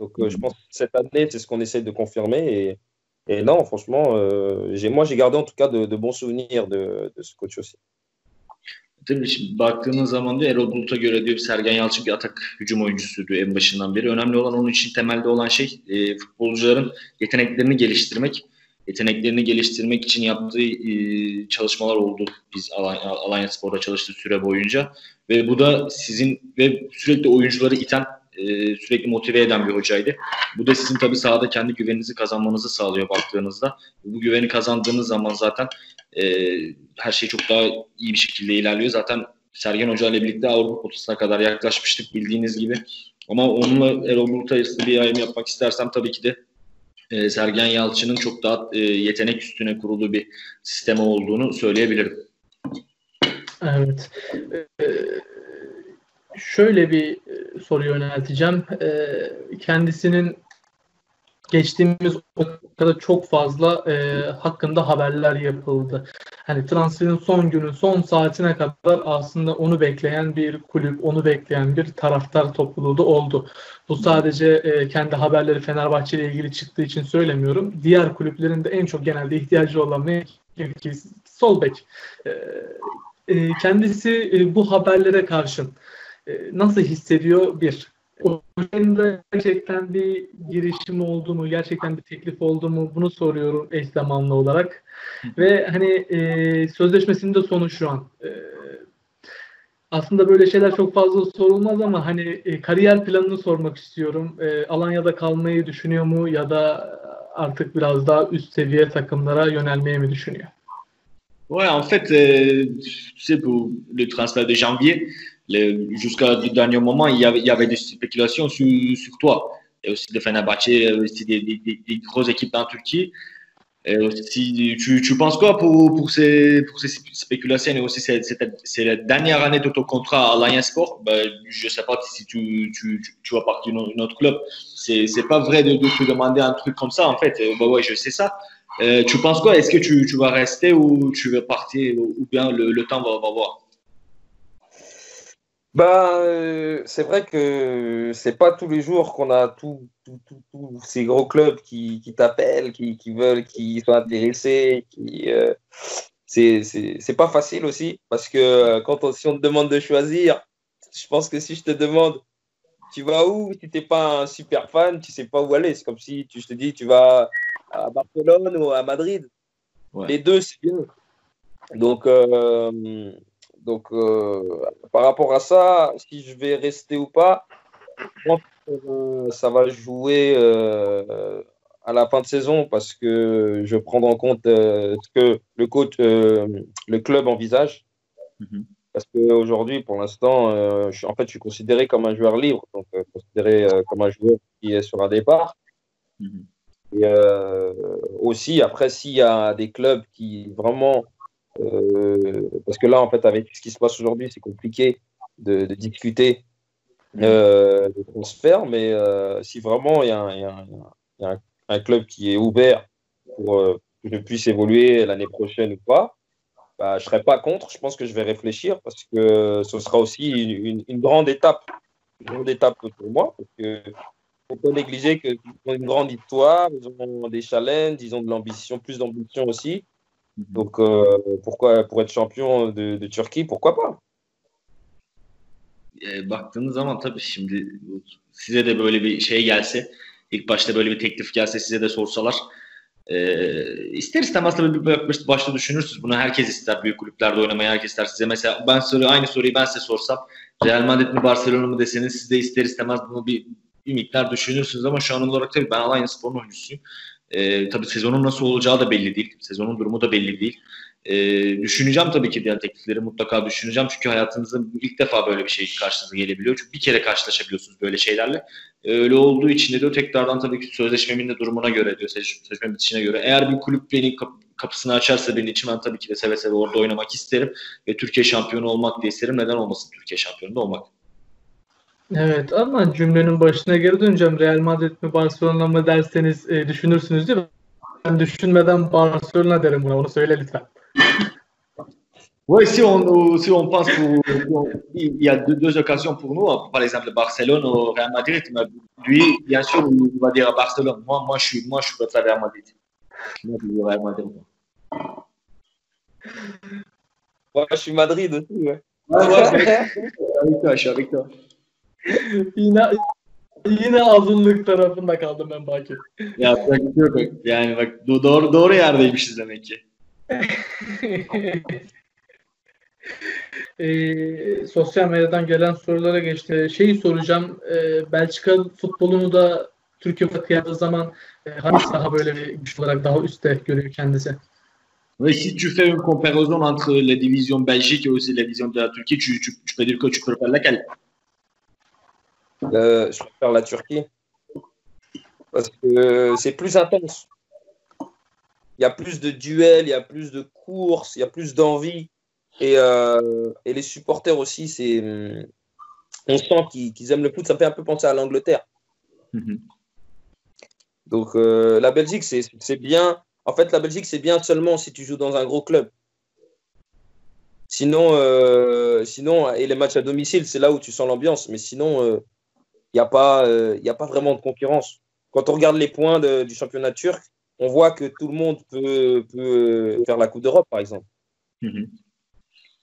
Donc, 0.00 0.18
euh, 0.18 0.28
je 0.28 0.36
pense 0.36 0.52
que 0.52 0.58
cette 0.70 0.94
année, 0.96 1.28
c'est 1.30 1.38
ce 1.38 1.46
qu'on 1.46 1.60
essaie 1.60 1.82
de 1.82 1.90
confirmer. 1.92 2.38
Et, 2.38 2.78
et 3.28 3.42
non, 3.42 3.64
franchement, 3.64 4.16
euh, 4.16 4.90
moi, 4.90 5.04
j'ai 5.04 5.16
gardé 5.16 5.36
en 5.36 5.42
tout 5.42 5.54
cas 5.56 5.68
de, 5.68 5.86
de 5.86 5.96
bons 5.96 6.12
souvenirs 6.12 6.66
de, 6.66 7.12
de, 7.16 7.22
ce 7.22 7.34
coach 7.36 7.58
aussi. 7.58 7.76
Tabii 9.06 9.58
baktığınız 9.58 10.10
zaman 10.10 10.40
da 10.40 10.44
Erol 10.44 10.72
Bulut'a 10.72 10.96
göre 10.96 11.26
diyor 11.26 11.38
Sergen 11.38 11.72
Yalçın 11.72 12.06
bir 12.06 12.12
atak 12.12 12.56
hücum 12.60 12.82
oyuncusuydu 12.82 13.34
en 13.34 13.54
başından 13.54 13.94
beri. 13.94 14.10
Önemli 14.10 14.36
olan 14.36 14.54
onun 14.54 14.70
için 14.70 14.92
temelde 14.92 15.28
olan 15.28 15.48
şey 15.48 15.80
e, 15.88 16.18
futbolcuların 16.18 16.92
yeteneklerini 17.20 17.76
geliştirmek 17.76 18.44
yeteneklerini 18.86 19.44
geliştirmek 19.44 20.04
için 20.04 20.22
yaptığı 20.22 20.60
e, 20.60 21.48
çalışmalar 21.48 21.96
oldu 21.96 22.24
biz 22.56 22.70
Alanya, 22.76 23.02
Alanya 23.02 23.48
Spor'da 23.48 23.80
çalıştığı 23.80 24.12
süre 24.12 24.44
boyunca 24.44 24.92
ve 25.28 25.48
bu 25.48 25.58
da 25.58 25.90
sizin 25.90 26.54
ve 26.58 26.88
sürekli 26.92 27.28
oyuncuları 27.28 27.74
iten 27.74 28.04
e, 28.36 28.76
sürekli 28.76 29.06
motive 29.06 29.40
eden 29.40 29.68
bir 29.68 29.74
hocaydı. 29.74 30.16
Bu 30.58 30.66
da 30.66 30.74
sizin 30.74 30.98
tabii 30.98 31.16
sahada 31.16 31.50
kendi 31.50 31.74
güveninizi 31.74 32.14
kazanmanızı 32.14 32.68
sağlıyor 32.68 33.08
baktığınızda. 33.08 33.76
Bu 34.04 34.20
güveni 34.20 34.48
kazandığınız 34.48 35.06
zaman 35.06 35.34
zaten 35.34 35.68
e, 36.16 36.48
her 36.98 37.12
şey 37.12 37.28
çok 37.28 37.40
daha 37.48 37.62
iyi 37.98 38.12
bir 38.12 38.18
şekilde 38.18 38.54
ilerliyor. 38.54 38.90
Zaten 38.90 39.24
Sergen 39.52 39.88
Hoca 39.88 40.08
ile 40.08 40.22
birlikte 40.22 40.48
Avrupa 40.48 40.82
potasına 40.82 41.16
kadar 41.16 41.40
yaklaşmıştık 41.40 42.14
bildiğiniz 42.14 42.58
gibi. 42.58 42.74
Ama 43.28 43.50
onunla 43.50 44.12
Erol 44.12 44.28
Bulut 44.28 44.50
bir 44.86 44.98
ayrım 44.98 45.18
yapmak 45.18 45.46
istersem 45.46 45.90
tabii 45.90 46.10
ki 46.10 46.22
de 46.22 46.36
e, 47.10 47.30
Sergen 47.30 47.66
Yalçın'ın 47.66 48.16
çok 48.16 48.42
daha 48.42 48.68
e, 48.72 48.78
yetenek 48.78 49.42
üstüne 49.42 49.78
kurulu 49.78 50.12
bir 50.12 50.28
sistemi 50.62 51.00
olduğunu 51.00 51.52
söyleyebilirim. 51.52 52.18
Evet. 53.62 54.10
Ee, 54.80 54.86
şöyle 56.36 56.90
bir 56.90 57.12
e, 57.12 57.60
soru 57.60 57.84
yönelteceğim. 57.84 58.64
Ee, 58.82 59.32
kendisinin 59.60 60.36
geçtiğimiz 61.52 62.16
kadar 62.78 62.98
çok 62.98 63.28
fazla 63.28 63.90
e, 63.90 64.26
hakkında 64.30 64.88
haberler 64.88 65.36
yapıldı. 65.36 66.04
Hani 66.36 66.66
transferin 66.66 67.16
son 67.16 67.50
günü, 67.50 67.72
son 67.72 68.02
saatine 68.02 68.56
kadar 68.56 69.00
aslında 69.04 69.54
onu 69.54 69.80
bekleyen 69.80 70.36
bir 70.36 70.62
kulüp, 70.62 71.04
onu 71.04 71.24
bekleyen 71.24 71.76
bir 71.76 71.84
taraftar 71.92 72.54
topluluğu 72.54 72.98
da 72.98 73.02
oldu. 73.02 73.50
Bu 73.88 73.96
sadece 73.96 74.46
e, 74.48 74.88
kendi 74.88 75.16
haberleri 75.16 75.60
Fenerbahçe 75.60 76.16
ile 76.16 76.26
ilgili 76.26 76.52
çıktığı 76.52 76.82
için 76.82 77.02
söylemiyorum. 77.02 77.74
Diğer 77.82 78.14
kulüplerin 78.14 78.64
de 78.64 78.68
en 78.68 78.86
çok 78.86 79.04
genelde 79.04 79.36
ihtiyacı 79.36 79.82
olan 79.82 80.04
mevkisi 80.56 81.08
sol 81.24 81.60
bek. 81.60 81.86
E, 82.26 82.30
e, 83.28 83.48
kendisi 83.62 84.30
e, 84.34 84.54
bu 84.54 84.72
haberlere 84.72 85.24
karşın 85.24 85.66
e, 85.66 85.91
nasıl 86.52 86.80
hissediyor? 86.80 87.60
Bir, 87.60 87.92
oyunda 88.22 89.22
gerçekten 89.32 89.94
bir 89.94 90.28
girişim 90.50 91.00
oldu 91.00 91.34
mu, 91.34 91.48
gerçekten 91.48 91.96
bir 91.96 92.02
teklif 92.02 92.42
oldu 92.42 92.70
mu 92.70 92.92
bunu 92.94 93.10
soruyorum 93.10 93.68
eş 93.70 93.88
zamanlı 93.88 94.34
olarak. 94.34 94.84
Ve 95.38 95.66
hani 95.66 95.92
e, 95.92 96.68
sözleşmesinin 96.68 97.34
de 97.34 97.42
sonu 97.42 97.70
şu 97.70 97.90
an. 97.90 98.08
E, 98.24 98.28
aslında 99.90 100.28
böyle 100.28 100.46
şeyler 100.46 100.76
çok 100.76 100.94
fazla 100.94 101.24
sorulmaz 101.24 101.80
ama 101.80 102.06
hani 102.06 102.42
e, 102.44 102.60
kariyer 102.60 103.04
planını 103.04 103.38
sormak 103.38 103.76
istiyorum. 103.76 104.36
E, 104.40 104.66
Alanya'da 104.66 105.14
kalmayı 105.14 105.66
düşünüyor 105.66 106.04
mu 106.04 106.28
ya 106.28 106.50
da 106.50 106.92
artık 107.34 107.76
biraz 107.76 108.06
daha 108.06 108.28
üst 108.28 108.52
seviye 108.52 108.88
takımlara 108.88 109.46
yönelmeyi 109.46 109.98
mi 109.98 110.10
düşünüyor? 110.10 110.48
Ouais, 111.48 111.66
en 111.66 111.82
fait, 111.82 112.10
euh, 112.10 112.64
tu 112.80 113.20
sais, 113.20 113.38
pour 113.38 113.68
le 113.92 114.08
transfert 114.08 114.48
de 114.48 114.54
janvier, 114.54 115.02
jusqu'à 115.48 116.34
le 116.34 116.48
dernier 116.48 116.78
moment, 116.78 117.06
il 117.06 117.18
y 117.18 117.24
avait, 117.24 117.66
des 117.66 117.76
spéculations 117.76 118.48
sur, 118.48 119.18
toi. 119.20 119.50
Et 119.84 119.90
aussi 119.90 120.12
de 120.12 120.20
Fenerbahçe, 120.20 120.68
aussi 121.02 121.24
des, 121.24 121.40
des, 121.40 121.98
grosses 121.98 122.28
équipes 122.28 122.54
en 122.54 122.64
Turquie. 122.66 123.12
Et 123.84 123.98
aussi, 123.98 124.76
tu, 124.78 125.02
tu 125.02 125.16
penses 125.16 125.36
quoi 125.36 125.58
pour, 125.58 125.96
pour, 125.96 126.08
ces, 126.08 126.62
pour 126.62 126.78
ces 126.78 126.86
spéculations 127.12 127.74
et 127.74 127.80
aussi 127.80 128.00
c'est 128.00 128.84
la 128.84 128.94
dernière 128.94 129.42
année 129.42 129.58
de 129.58 129.68
ton 129.68 129.82
contrat 129.82 130.34
à 130.34 130.44
Alliance 130.44 130.68
Sport? 130.68 131.02
Ben, 131.04 131.28
Je 131.48 131.64
ne 131.64 131.68
sais 131.68 131.82
pas 131.82 131.98
si 132.00 132.24
tu, 132.24 132.70
tu, 132.72 133.02
tu, 133.24 133.34
vas 133.34 133.40
partir 133.40 133.72
dans 133.72 133.86
un 133.86 134.00
autre 134.00 134.16
club. 134.16 134.38
C'est 134.76 135.26
pas 135.28 135.40
vrai 135.40 135.64
de, 135.64 135.76
te 135.76 136.04
demander 136.08 136.40
un 136.40 136.52
truc 136.52 136.76
comme 136.76 136.92
ça 136.92 137.08
en 137.08 137.18
fait. 137.18 137.36
Ben 137.58 137.66
ouais, 137.66 137.82
je 137.82 137.96
sais 137.96 138.12
ça. 138.12 138.38
Euh, 138.80 139.02
tu 139.02 139.18
penses 139.18 139.40
quoi? 139.40 139.56
Est-ce 139.56 139.70
que 139.70 139.78
tu, 139.78 140.16
vas 140.16 140.30
rester 140.30 140.72
ou 140.72 141.10
tu 141.10 141.32
vas 141.32 141.42
partir 141.42 141.98
ou 141.98 142.26
bien 142.30 142.52
le, 142.52 142.70
le 142.70 142.84
temps 142.84 143.02
va, 143.02 143.18
va 143.18 143.32
voir? 143.32 143.61
Bah, 145.74 146.18
euh, 146.20 146.82
c'est 146.84 147.04
vrai 147.04 147.24
que 147.24 148.12
c'est 148.14 148.36
pas 148.36 148.52
tous 148.52 148.68
les 148.68 148.82
jours 148.82 149.14
qu'on 149.14 149.30
a 149.30 149.48
tous 149.48 149.88
ces 150.84 151.04
gros 151.06 151.26
clubs 151.26 151.60
qui, 151.62 152.00
qui 152.02 152.14
t'appellent, 152.14 152.72
qui, 152.72 152.96
qui, 152.98 153.14
veulent, 153.14 153.44
qui 153.44 153.80
sont 153.80 153.92
intéressés. 153.92 154.86
Qui, 154.90 155.30
euh, 155.30 155.54
c'est 156.26 157.16
pas 157.16 157.28
facile 157.28 157.64
aussi 157.64 158.00
parce 158.08 158.28
que 158.28 158.38
euh, 158.38 158.80
quand 158.82 159.04
on, 159.04 159.12
si 159.12 159.26
on 159.26 159.36
te 159.36 159.42
demande 159.42 159.70
de 159.70 159.80
choisir, 159.80 160.42
je 160.94 161.06
pense 161.06 161.28
que 161.28 161.40
si 161.40 161.54
je 161.54 161.62
te 161.62 161.70
demande 161.70 162.20
tu 162.92 163.02
vas 163.02 163.26
où, 163.26 163.52
si 163.58 163.70
t'es 163.70 163.80
pas 163.80 164.22
un 164.22 164.26
super 164.26 164.70
fan, 164.70 165.00
tu 165.00 165.12
sais 165.12 165.26
pas 165.26 165.40
où 165.40 165.54
aller. 165.54 165.74
C'est 165.74 165.84
comme 165.84 165.98
si 165.98 166.26
tu, 166.26 166.40
je 166.40 166.46
te 166.46 166.54
dis 166.54 166.74
tu 166.74 166.84
vas 166.84 167.30
à 167.70 167.88
Barcelone 167.88 168.56
ou 168.58 168.70
à 168.70 168.82
Madrid. 168.82 169.28
Les 170.06 170.18
deux, 170.18 170.40
c'est 170.40 170.60
bien. 170.62 170.86
Donc, 171.74 172.06
euh, 172.06 173.12
donc, 173.64 173.86
euh, 173.92 174.64
par 174.90 175.04
rapport 175.04 175.32
à 175.32 175.40
ça, 175.40 175.92
si 175.96 176.22
je 176.22 176.36
vais 176.36 176.56
rester 176.56 176.96
ou 176.96 177.06
pas, 177.06 177.46
je 177.98 178.28
pense 178.28 178.40
que 178.66 178.72
euh, 178.88 179.30
ça 179.30 179.50
va 179.50 179.68
jouer 179.68 180.34
euh, 180.36 181.42
à 181.84 181.92
la 181.92 182.08
fin 182.08 182.20
de 182.20 182.26
saison 182.26 182.66
parce 182.66 182.92
que 182.92 183.62
je 183.64 183.76
prends 183.76 184.02
en 184.02 184.16
compte 184.16 184.44
ce 184.44 185.08
que 185.14 185.40
le 185.56 185.66
coach, 185.66 185.94
le 185.98 186.98
club 186.98 187.28
envisage. 187.28 187.86
Mhm. 188.40 188.66
Parce 188.92 189.06
qu'aujourd'hui, 189.06 189.82
pour 189.82 189.98
l'instant, 189.98 190.48
en 190.48 191.14
fait, 191.14 191.24
je 191.24 191.30
suis 191.30 191.38
considéré 191.38 191.86
comme 191.86 192.04
un 192.04 192.14
joueur 192.14 192.36
libre, 192.36 192.66
donc 192.74 192.86
considéré 193.12 193.66
comme 193.88 194.02
un 194.02 194.10
joueur 194.10 194.38
qui 194.60 194.74
est 194.74 194.82
sur 194.82 195.00
un 195.02 195.08
départ. 195.08 195.56
Mhm. 196.20 196.44
Et 196.94 197.06
aussi, 198.20 198.60
après, 198.60 198.90
s'il 198.90 199.12
y 199.12 199.22
a 199.22 199.54
des 199.54 199.70
clubs 199.70 200.02
qui 200.12 200.50
vraiment 200.50 201.04
parce 201.54 202.78
que 202.78 202.86
là, 202.86 203.00
en 203.00 203.10
fait, 203.10 203.24
avec 203.24 203.54
ce 203.54 203.60
qui 203.60 203.70
se 203.70 203.78
passe 203.78 204.00
aujourd'hui, 204.00 204.30
c'est 204.32 204.40
compliqué 204.40 205.00
de, 205.38 205.66
discuter 205.66 206.44
euh, 207.20 207.88
de 207.88 208.02
transfert, 208.02 208.66
mais 208.66 208.92
euh, 208.92 209.42
si 209.42 209.60
vraiment 209.60 210.02
il 210.02 210.08
y 210.08 210.12
a, 210.12 211.38
un, 211.68 211.80
club 211.80 212.06
qui 212.06 212.32
est 212.32 212.36
ouvert 212.36 212.86
pour 213.36 213.78
que 214.02 214.10
je 214.10 214.18
puisse 214.18 214.46
évoluer 214.46 215.06
l'année 215.06 215.26
prochaine 215.26 215.72
ou 215.72 215.78
pas, 215.86 216.16
bah, 216.78 216.98
je 216.98 217.04
ne 217.04 217.06
serai 217.06 217.22
pas 217.22 217.38
contre. 217.38 217.70
Je 217.70 217.78
pense 217.78 217.96
que 217.96 218.06
je 218.06 218.12
vais 218.12 218.22
réfléchir 218.22 218.80
parce 218.82 219.04
que 219.04 219.62
ce 219.62 219.78
sera 219.78 219.98
aussi 219.98 220.30
une, 220.30 221.00
grande 221.00 221.28
étape. 221.28 221.62
Une 222.20 222.26
grande 222.26 222.48
étape 222.48 222.76
pour 222.98 223.10
moi. 223.10 223.34
Parce 223.36 223.48
que 223.56 223.92
faut 224.48 224.56
pas 224.56 224.70
négliger 224.70 225.20
qu'ils 225.20 225.38
ont 225.64 225.74
une 225.74 225.86
grande 225.86 226.10
histoire, 226.10 226.68
ils 226.72 226.88
ont 226.98 227.28
des 227.28 227.40
challenges, 227.40 228.02
ils 228.02 228.14
ont 228.14 228.22
de 228.22 228.28
l'ambition, 228.28 228.78
plus 228.78 228.98
d'ambition 228.98 229.44
aussi. 229.44 229.84
Donc 230.36 230.78
euh, 230.78 231.04
pourquoi 231.42 231.84
pour 231.88 232.02
être 232.02 232.12
champion 232.12 232.68
de, 232.70 232.96
de 232.96 233.06
Turquie, 233.06 233.44
pourquoi 233.44 233.74
pas? 233.74 233.98
E, 236.02 236.30
baktığınız 236.30 236.74
zaman 236.74 237.00
tabii 237.00 237.20
şimdi 237.20 237.80
size 238.32 238.66
de 238.66 238.78
böyle 238.78 239.04
bir 239.04 239.20
şey 239.20 239.44
gelse, 239.44 239.92
ilk 240.30 240.48
başta 240.48 240.74
böyle 240.74 240.90
bir 240.90 240.98
teklif 240.98 241.34
gelse 241.34 241.60
size 241.60 241.80
de 241.80 241.88
sorsalar 241.88 242.34
e, 243.06 243.90
ister 243.90 244.22
istemez 244.22 244.56
tabii 244.56 244.86
bir 244.86 245.28
başta 245.28 245.54
düşünürsünüz. 245.54 246.02
Bunu 246.02 246.16
herkes 246.16 246.48
ister. 246.48 246.82
Büyük 246.82 246.98
kulüplerde 246.98 247.40
oynamayı 247.40 247.68
herkes 247.68 247.90
ister. 247.90 248.04
Size 248.04 248.26
mesela 248.26 248.64
ben 248.68 248.80
soru 248.80 249.08
aynı 249.08 249.26
soruyu 249.26 249.54
ben 249.54 249.64
size 249.64 249.80
sorsam 249.80 250.18
Real 250.64 250.84
Madrid 250.84 251.14
mi 251.14 251.22
Barcelona 251.22 251.66
mı 251.66 251.78
deseniz 251.78 252.12
siz 252.12 252.30
de 252.30 252.38
ister 252.38 252.64
istemez 252.64 253.00
bunu 253.10 253.26
bir, 253.26 253.46
bir 253.86 253.94
miktar 253.94 254.30
düşünürsünüz 254.30 254.84
ama 254.84 255.00
şu 255.00 255.14
an 255.16 255.28
olarak 255.28 255.52
tabii 255.52 255.70
ben 255.70 255.80
Alanya 255.80 256.08
Spor'un 256.08 256.38
oyuncusuyum. 256.38 256.82
E, 257.32 257.68
tabii 257.68 257.86
sezonun 257.86 258.22
nasıl 258.22 258.46
olacağı 258.46 258.80
da 258.80 258.90
belli 258.90 259.14
değil. 259.14 259.36
Sezonun 259.40 259.78
durumu 259.78 260.00
da 260.00 260.12
belli 260.12 260.40
değil. 260.40 260.60
E, 261.04 261.14
düşüneceğim 261.62 262.10
tabii 262.10 262.30
ki 262.30 262.44
diğer 262.44 262.60
teklifleri 262.60 263.00
mutlaka 263.00 263.46
düşüneceğim. 263.46 263.88
Çünkü 263.92 264.08
hayatınızda 264.08 264.58
ilk 264.80 264.98
defa 264.98 265.26
böyle 265.26 265.44
bir 265.44 265.48
şey 265.48 265.70
karşınıza 265.80 266.16
gelebiliyor. 266.16 266.56
Çünkü 266.56 266.72
bir 266.72 266.80
kere 266.80 267.02
karşılaşabiliyorsunuz 267.02 267.80
böyle 267.80 267.96
şeylerle. 267.96 268.42
E, 268.84 268.92
öyle 268.92 269.14
olduğu 269.14 269.50
için 269.50 269.74
de 269.74 269.80
diyor 269.80 269.92
tekrardan 269.92 270.40
tabii 270.40 270.60
ki 270.60 270.76
sözleşmemin 270.76 271.28
de 271.28 271.38
durumuna 271.38 271.68
göre 271.68 271.98
diyor. 271.98 272.10
Sözleşme 272.10 272.74
bitişine 272.74 273.02
göre. 273.02 273.20
Eğer 273.24 273.52
bir 273.52 273.60
kulüp 273.60 273.92
beni 273.92 274.16
kapısını 274.56 274.94
açarsa 274.94 275.36
benim 275.36 275.48
için 275.48 275.70
ben 275.70 275.80
tabii 275.80 275.98
ki 275.98 276.08
de 276.08 276.14
seve 276.14 276.36
seve 276.36 276.54
orada 276.54 276.78
oynamak 276.78 277.14
isterim. 277.14 277.52
Ve 277.88 277.96
Türkiye 277.96 278.24
şampiyonu 278.24 278.66
olmak 278.66 279.02
da 279.02 279.06
isterim. 279.06 279.36
Neden 279.36 279.56
olmasın 279.56 279.90
Türkiye 279.94 280.18
şampiyonu 280.18 280.54
da 280.54 280.60
olmak. 280.60 280.86
Evet 282.16 282.52
ama 282.52 282.94
cümlenin 282.94 283.40
başına 283.40 283.76
geri 283.76 284.00
döneceğim. 284.00 284.38
Real 284.38 284.58
Madrid 284.58 284.92
mi 285.02 285.12
Barcelona 285.12 285.66
mı 285.66 285.86
derseniz 285.86 286.50
e, 286.50 286.68
düşünürsünüz 286.68 287.28
değil 287.28 287.38
mi? 287.38 287.46
Ben 288.04 288.18
düşünmeden 288.18 288.92
Barcelona 288.92 289.62
derim 289.62 289.84
buna. 289.84 289.98
Onu 289.98 290.08
söyle 290.08 290.38
lütfen. 290.38 290.62
Oui, 292.48 292.66
si 292.66 292.82
on, 292.82 293.38
si 293.38 293.52
on 293.52 293.70
pense 293.70 293.88
pour, 293.94 294.22
pour, 294.46 294.68
il 294.94 295.22
y 295.22 295.28
a 295.28 295.36
deux, 295.36 295.54
deux, 295.54 295.78
occasions 295.78 296.16
pour 296.16 296.34
nous, 296.34 296.70
par 296.72 296.82
exemple 296.82 297.12
Barcelone 297.12 297.64
ou 297.64 297.92
Real 297.92 298.10
Madrid. 298.12 298.42
Mais 298.52 298.62
lui, 299.06 299.22
bien 299.46 299.62
sûr, 299.62 299.88
il 299.90 300.18
va 300.20 300.30
dire 300.32 300.52
Barcelone. 300.54 301.02
Moi, 301.06 301.22
moi, 301.24 301.38
je 301.38 301.44
suis, 301.44 301.68
moi, 301.68 301.80
je 301.80 301.94
préfère 301.96 302.24
Real 302.24 302.40
Madrid. 302.40 302.64
Moi, 303.44 303.58
je 303.62 303.82
Real 303.82 304.02
Madrid. 304.02 304.26
Moi, 307.54 307.66
je 307.70 307.76
suis 307.76 307.92
Madrid 307.92 308.34
aussi, 308.34 308.62
ouais. 308.66 308.82
Ouais, 309.08 309.26
ouais, 309.26 309.44
avec 310.42 310.60
toi, 310.60 310.74
je 310.74 310.80
suis 310.80 310.88
avec 310.88 311.10
toi. 311.10 311.26
Yine 312.56 312.80
yine 313.66 314.02
azınlık 314.02 314.66
tarafında 314.66 315.18
kaldım 315.18 315.48
ben 315.50 315.66
Baki. 315.66 315.94
Şey 316.18 316.28
yok. 316.96 317.18
Yani 317.44 317.76
bak 317.76 318.06
doğru 318.06 318.52
doğru 318.52 318.74
yerdeymişiz 318.74 319.38
demek 319.38 319.64
ki. 319.64 319.80
e, 323.78 324.66
sosyal 324.66 325.08
medyadan 325.08 325.46
gelen 325.46 325.72
sorulara 325.72 326.18
geçti. 326.18 326.68
Şeyi 326.76 326.94
soracağım. 326.94 327.60
E, 327.74 328.12
Belçika 328.12 328.64
futbolunu 328.64 329.32
da 329.32 329.70
Türkiye 330.00 330.30
kıyasladığı 330.30 330.74
zaman 330.74 331.12
e, 331.46 331.50
hangisi 331.50 331.92
daha 331.92 332.12
böyle 332.12 332.36
bir 332.36 332.46
güç 332.46 332.80
olarak 332.80 333.04
daha 333.04 333.18
üstte 333.18 333.60
görüyor 333.64 333.92
kendisi? 333.92 334.36
Oui, 335.20 335.34
si 335.34 335.56
tu 335.56 335.70
fais 335.70 335.88
une 335.88 335.98
comparaison 335.98 336.62
entre 336.62 337.06
la 337.08 337.14
division 337.14 337.66
Belgique 337.66 338.06
et 338.06 338.10
aussi 338.10 338.32
la 338.32 338.42
division 338.42 338.74
de 338.74 338.80
la 338.80 338.90
Turquie, 338.90 339.18
tu, 339.18 339.40
tu, 339.40 339.52
tu 339.66 339.76
peux 339.76 339.84
dire 339.84 339.98
que 339.98 340.10
tu 340.10 340.20
préfères 340.20 340.48
laquelle 340.48 340.84
euh, 342.62 343.10
Je 343.10 343.18
préfère 343.18 343.52
la 343.52 343.62
Turquie. 343.62 344.04
Parce 345.52 345.68
que 345.68 346.34
c'est 346.36 346.52
plus 346.52 346.76
intense. 346.76 347.28
Il 348.78 348.82
y 348.82 348.84
a 348.84 348.90
plus 348.90 349.20
de 349.20 349.30
duels, 349.30 349.86
il 349.86 349.90
y 349.90 349.94
a 349.94 350.00
plus 350.00 350.32
de 350.32 350.42
courses, 350.42 351.16
il 351.16 351.20
y 351.20 351.22
a 351.22 351.26
plus 351.26 351.54
d'envie. 351.54 352.08
Et, 352.60 352.74
euh, 352.76 353.52
et, 353.64 353.72
les 353.72 353.82
supporters 353.82 354.38
aussi, 354.38 354.68
c'est, 354.68 355.02
on 356.28 356.38
sent 356.38 356.92
qu'ils, 356.94 357.12
aiment 357.12 357.22
le 357.22 357.32
foot. 357.32 357.46
Ça 357.46 357.54
me 357.54 357.58
fait 357.58 357.64
un 357.64 357.70
peu 357.70 357.84
penser 357.84 358.06
à 358.06 358.14
l'Angleterre. 358.14 358.66
Mm-hmm. 359.34 359.58
Donc 361.06 361.34
euh, 361.34 361.80
la 361.80 361.90
Belgique, 361.90 362.24
c'est, 362.24 362.42
c'est 362.58 362.76
bien. 362.76 363.22
En 363.44 363.54
fait, 363.54 363.72
la 363.72 363.80
Belgique, 363.80 364.06
c'est 364.06 364.18
bien 364.18 364.42
seulement 364.42 364.76
si 364.76 364.92
tu 364.92 365.04
joues 365.04 365.16
dans 365.16 365.36
un 365.36 365.44
gros 365.44 365.62
club. 365.62 365.90
Sinon, 367.68 368.10
euh, 368.12 369.04
sinon 369.04 369.52
et 369.52 369.66
les 369.66 369.74
matchs 369.74 369.96
à 369.96 370.02
domicile, 370.02 370.46
c'est 370.46 370.58
là 370.58 370.72
où 370.72 370.78
tu 370.78 370.92
sens 370.92 371.08
l'ambiance. 371.08 371.48
Mais 371.48 371.58
sinon, 371.58 372.22
il 372.92 372.96
n'y 372.96 373.00
a, 373.00 373.06
pas, 373.06 373.48
y 373.82 373.88
a 373.88 373.94
pas 373.94 374.06
vraiment 374.06 374.34
de 374.34 374.40
concurrence. 374.40 375.00
Quand 375.30 375.48
on 375.48 375.54
regarde 375.54 375.76
les 375.76 375.88
points 375.88 376.20
de, 376.20 376.42
du 376.42 376.54
championnat 376.54 376.92
turc, 376.92 377.22
on 377.58 377.68
voit 377.68 377.92
que 377.92 378.04
tout 378.18 378.28
le 378.28 378.34
monde 378.34 378.58
peut, 378.70 379.24
peut 379.32 380.02
faire 380.04 380.18
la 380.18 380.26
Coupe 380.26 380.42
d'Europe, 380.42 380.66
par 380.68 380.80
exemple. 380.80 381.06
Mm-hmm. 381.62 381.88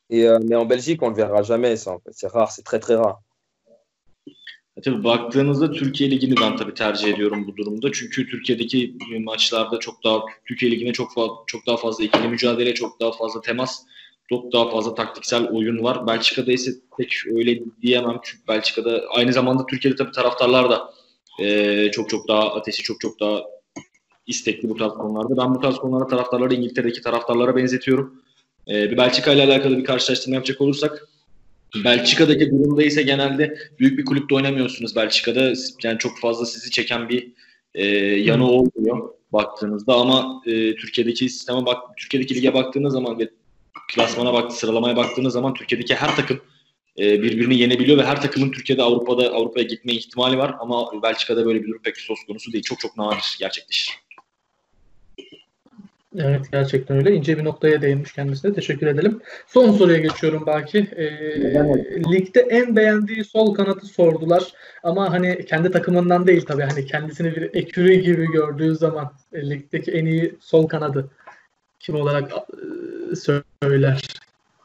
Et, 0.10 0.28
euh, 0.28 0.40
mais 0.44 0.56
en 0.56 0.66
Belgique, 0.66 1.04
on 1.04 1.12
ne 1.12 1.16
le 1.16 1.18
verra 1.18 1.44
jamais, 1.44 1.76
ça. 1.76 1.92
En 1.92 2.00
fait. 2.00 2.12
C'est 2.12 2.28
rare, 2.28 2.52
c'est 2.52 2.64
très 2.64 2.80
très 2.80 2.96
rare. 2.96 3.20
Tabii 4.84 5.04
baktığınızda 5.04 5.72
Türkiye 5.72 6.12
Ligi'ni 6.12 6.36
ben 6.42 6.56
tabii 6.56 6.74
tercih 6.74 7.08
ediyorum 7.14 7.48
bu 7.48 7.58
durumda. 7.58 7.92
Çünkü 7.92 8.28
Türkiye'deki 8.28 8.96
maçlarda 9.20 9.80
çok 9.80 10.04
daha 10.04 10.22
Türkiye 10.46 10.72
Ligi'ne 10.72 10.94
çok 10.94 11.12
çok 11.48 11.68
daha 11.68 11.78
fazla 11.78 12.04
ikili 12.04 12.28
mücadele, 12.28 12.74
çok 12.74 13.00
daha 13.00 13.12
fazla 13.12 13.42
temas, 13.42 13.86
çok 14.30 14.54
daha 14.54 14.70
fazla 14.70 14.96
taktiksel 14.96 15.48
oyun 15.48 15.84
var. 15.84 16.08
Belçika'da 16.08 16.52
ise 16.52 16.72
pek 16.98 17.14
öyle 17.36 17.60
diyemem 17.82 18.20
çünkü 18.24 18.48
Belçika'da 18.48 19.04
aynı 19.10 19.34
zamanda 19.34 19.66
Türkiye'de 19.66 19.98
tabii 19.98 20.12
taraftarlar 20.12 20.70
da 20.70 20.94
e, 21.40 21.92
çok 21.92 22.10
çok 22.10 22.28
daha 22.28 22.56
ateşi 22.56 22.84
çok 22.84 23.02
çok 23.02 23.20
daha 23.20 23.44
istekli 24.28 24.70
bu 24.70 24.78
tarz 24.78 24.94
konularda. 24.94 25.38
Ben 25.38 25.56
bu 25.56 25.60
tarz 25.60 25.76
konularda 25.76 26.08
taraftarları 26.08 26.54
İngiltere'deki 26.54 27.02
taraftarlara 27.02 27.56
benzetiyorum. 27.56 28.22
Ee, 28.68 28.92
bir 28.92 28.98
Belçika 28.98 29.34
ile 29.34 29.44
alakalı 29.44 29.78
bir 29.78 29.84
karşılaştırma 29.84 30.36
yapacak 30.36 30.62
olursak 30.62 31.08
Belçika'daki 31.84 32.52
durumda 32.52 32.84
ise 32.84 33.02
genelde 33.02 33.58
büyük 33.80 34.00
bir 34.00 34.06
kulüpte 34.06 34.36
oynamıyorsunuz 34.36 34.96
Belçika'da. 34.96 35.54
Yani 35.84 35.98
çok 36.00 36.20
fazla 36.20 36.46
sizi 36.46 36.72
çeken 36.72 37.10
bir 37.10 37.32
e, 37.76 37.86
yanı 37.98 38.52
olmuyor 38.52 39.10
baktığınızda 39.34 39.94
ama 39.94 40.42
e, 40.46 40.76
Türkiye'deki 40.76 41.30
sisteme 41.30 41.66
bak 41.66 41.98
Türkiye'deki 41.98 42.36
lige 42.36 42.54
baktığınız 42.54 42.94
zaman 42.94 43.20
ve 43.20 43.30
klasmana 43.96 44.34
bak 44.34 44.52
sıralamaya 44.52 44.96
baktığınız 44.96 45.34
zaman 45.34 45.54
Türkiye'deki 45.54 45.96
her 45.96 46.16
takım 46.16 46.42
e, 47.00 47.22
birbirini 47.22 47.58
yenebiliyor 47.58 47.98
ve 47.98 48.06
her 48.06 48.22
takımın 48.22 48.52
Türkiye'de 48.52 48.84
Avrupa'da 48.84 49.34
Avrupa'ya 49.34 49.66
gitme 49.66 49.94
ihtimali 49.94 50.38
var 50.38 50.56
ama 50.60 51.04
Belçika'da 51.04 51.46
böyle 51.46 51.64
bir 51.64 51.68
durum 51.68 51.82
pek 51.82 51.98
söz 51.98 52.18
konusu 52.28 52.52
değil. 52.54 52.64
Çok 52.64 52.80
çok 52.80 52.98
nadir 52.98 53.38
gerçekleşir. 53.40 54.00
Evet 56.18 56.52
gerçekten 56.52 56.98
öyle. 56.98 57.16
İnce 57.16 57.38
bir 57.38 57.44
noktaya 57.44 57.82
değinmiş 57.82 58.14
kendisine. 58.14 58.54
Teşekkür 58.54 58.88
edelim. 58.88 59.22
Son 59.48 59.72
soruya 59.72 59.98
geçiyorum 59.98 60.44
belki. 60.48 60.78
Ee, 60.78 61.10
ligde 62.12 62.40
en 62.40 62.76
beğendiği 62.76 63.24
sol 63.24 63.54
kanatı 63.54 63.86
sordular. 63.86 64.44
Ama 64.84 65.12
hani 65.12 65.46
kendi 65.46 65.72
takımından 65.72 66.28
değil 66.28 66.46
tabii. 66.46 66.62
Hani 66.62 66.86
kendisini 66.86 67.36
bir 67.36 67.54
ekürü 67.54 67.94
gibi 67.94 68.32
gördüğü 68.32 68.76
zaman 68.76 69.12
e, 69.34 69.50
ligdeki 69.50 69.92
en 69.92 70.06
iyi 70.06 70.36
sol 70.40 70.68
kanadı 70.68 71.12
kim 71.80 71.96
olarak 71.96 72.32
e, 72.32 73.16
söyler? 73.16 73.96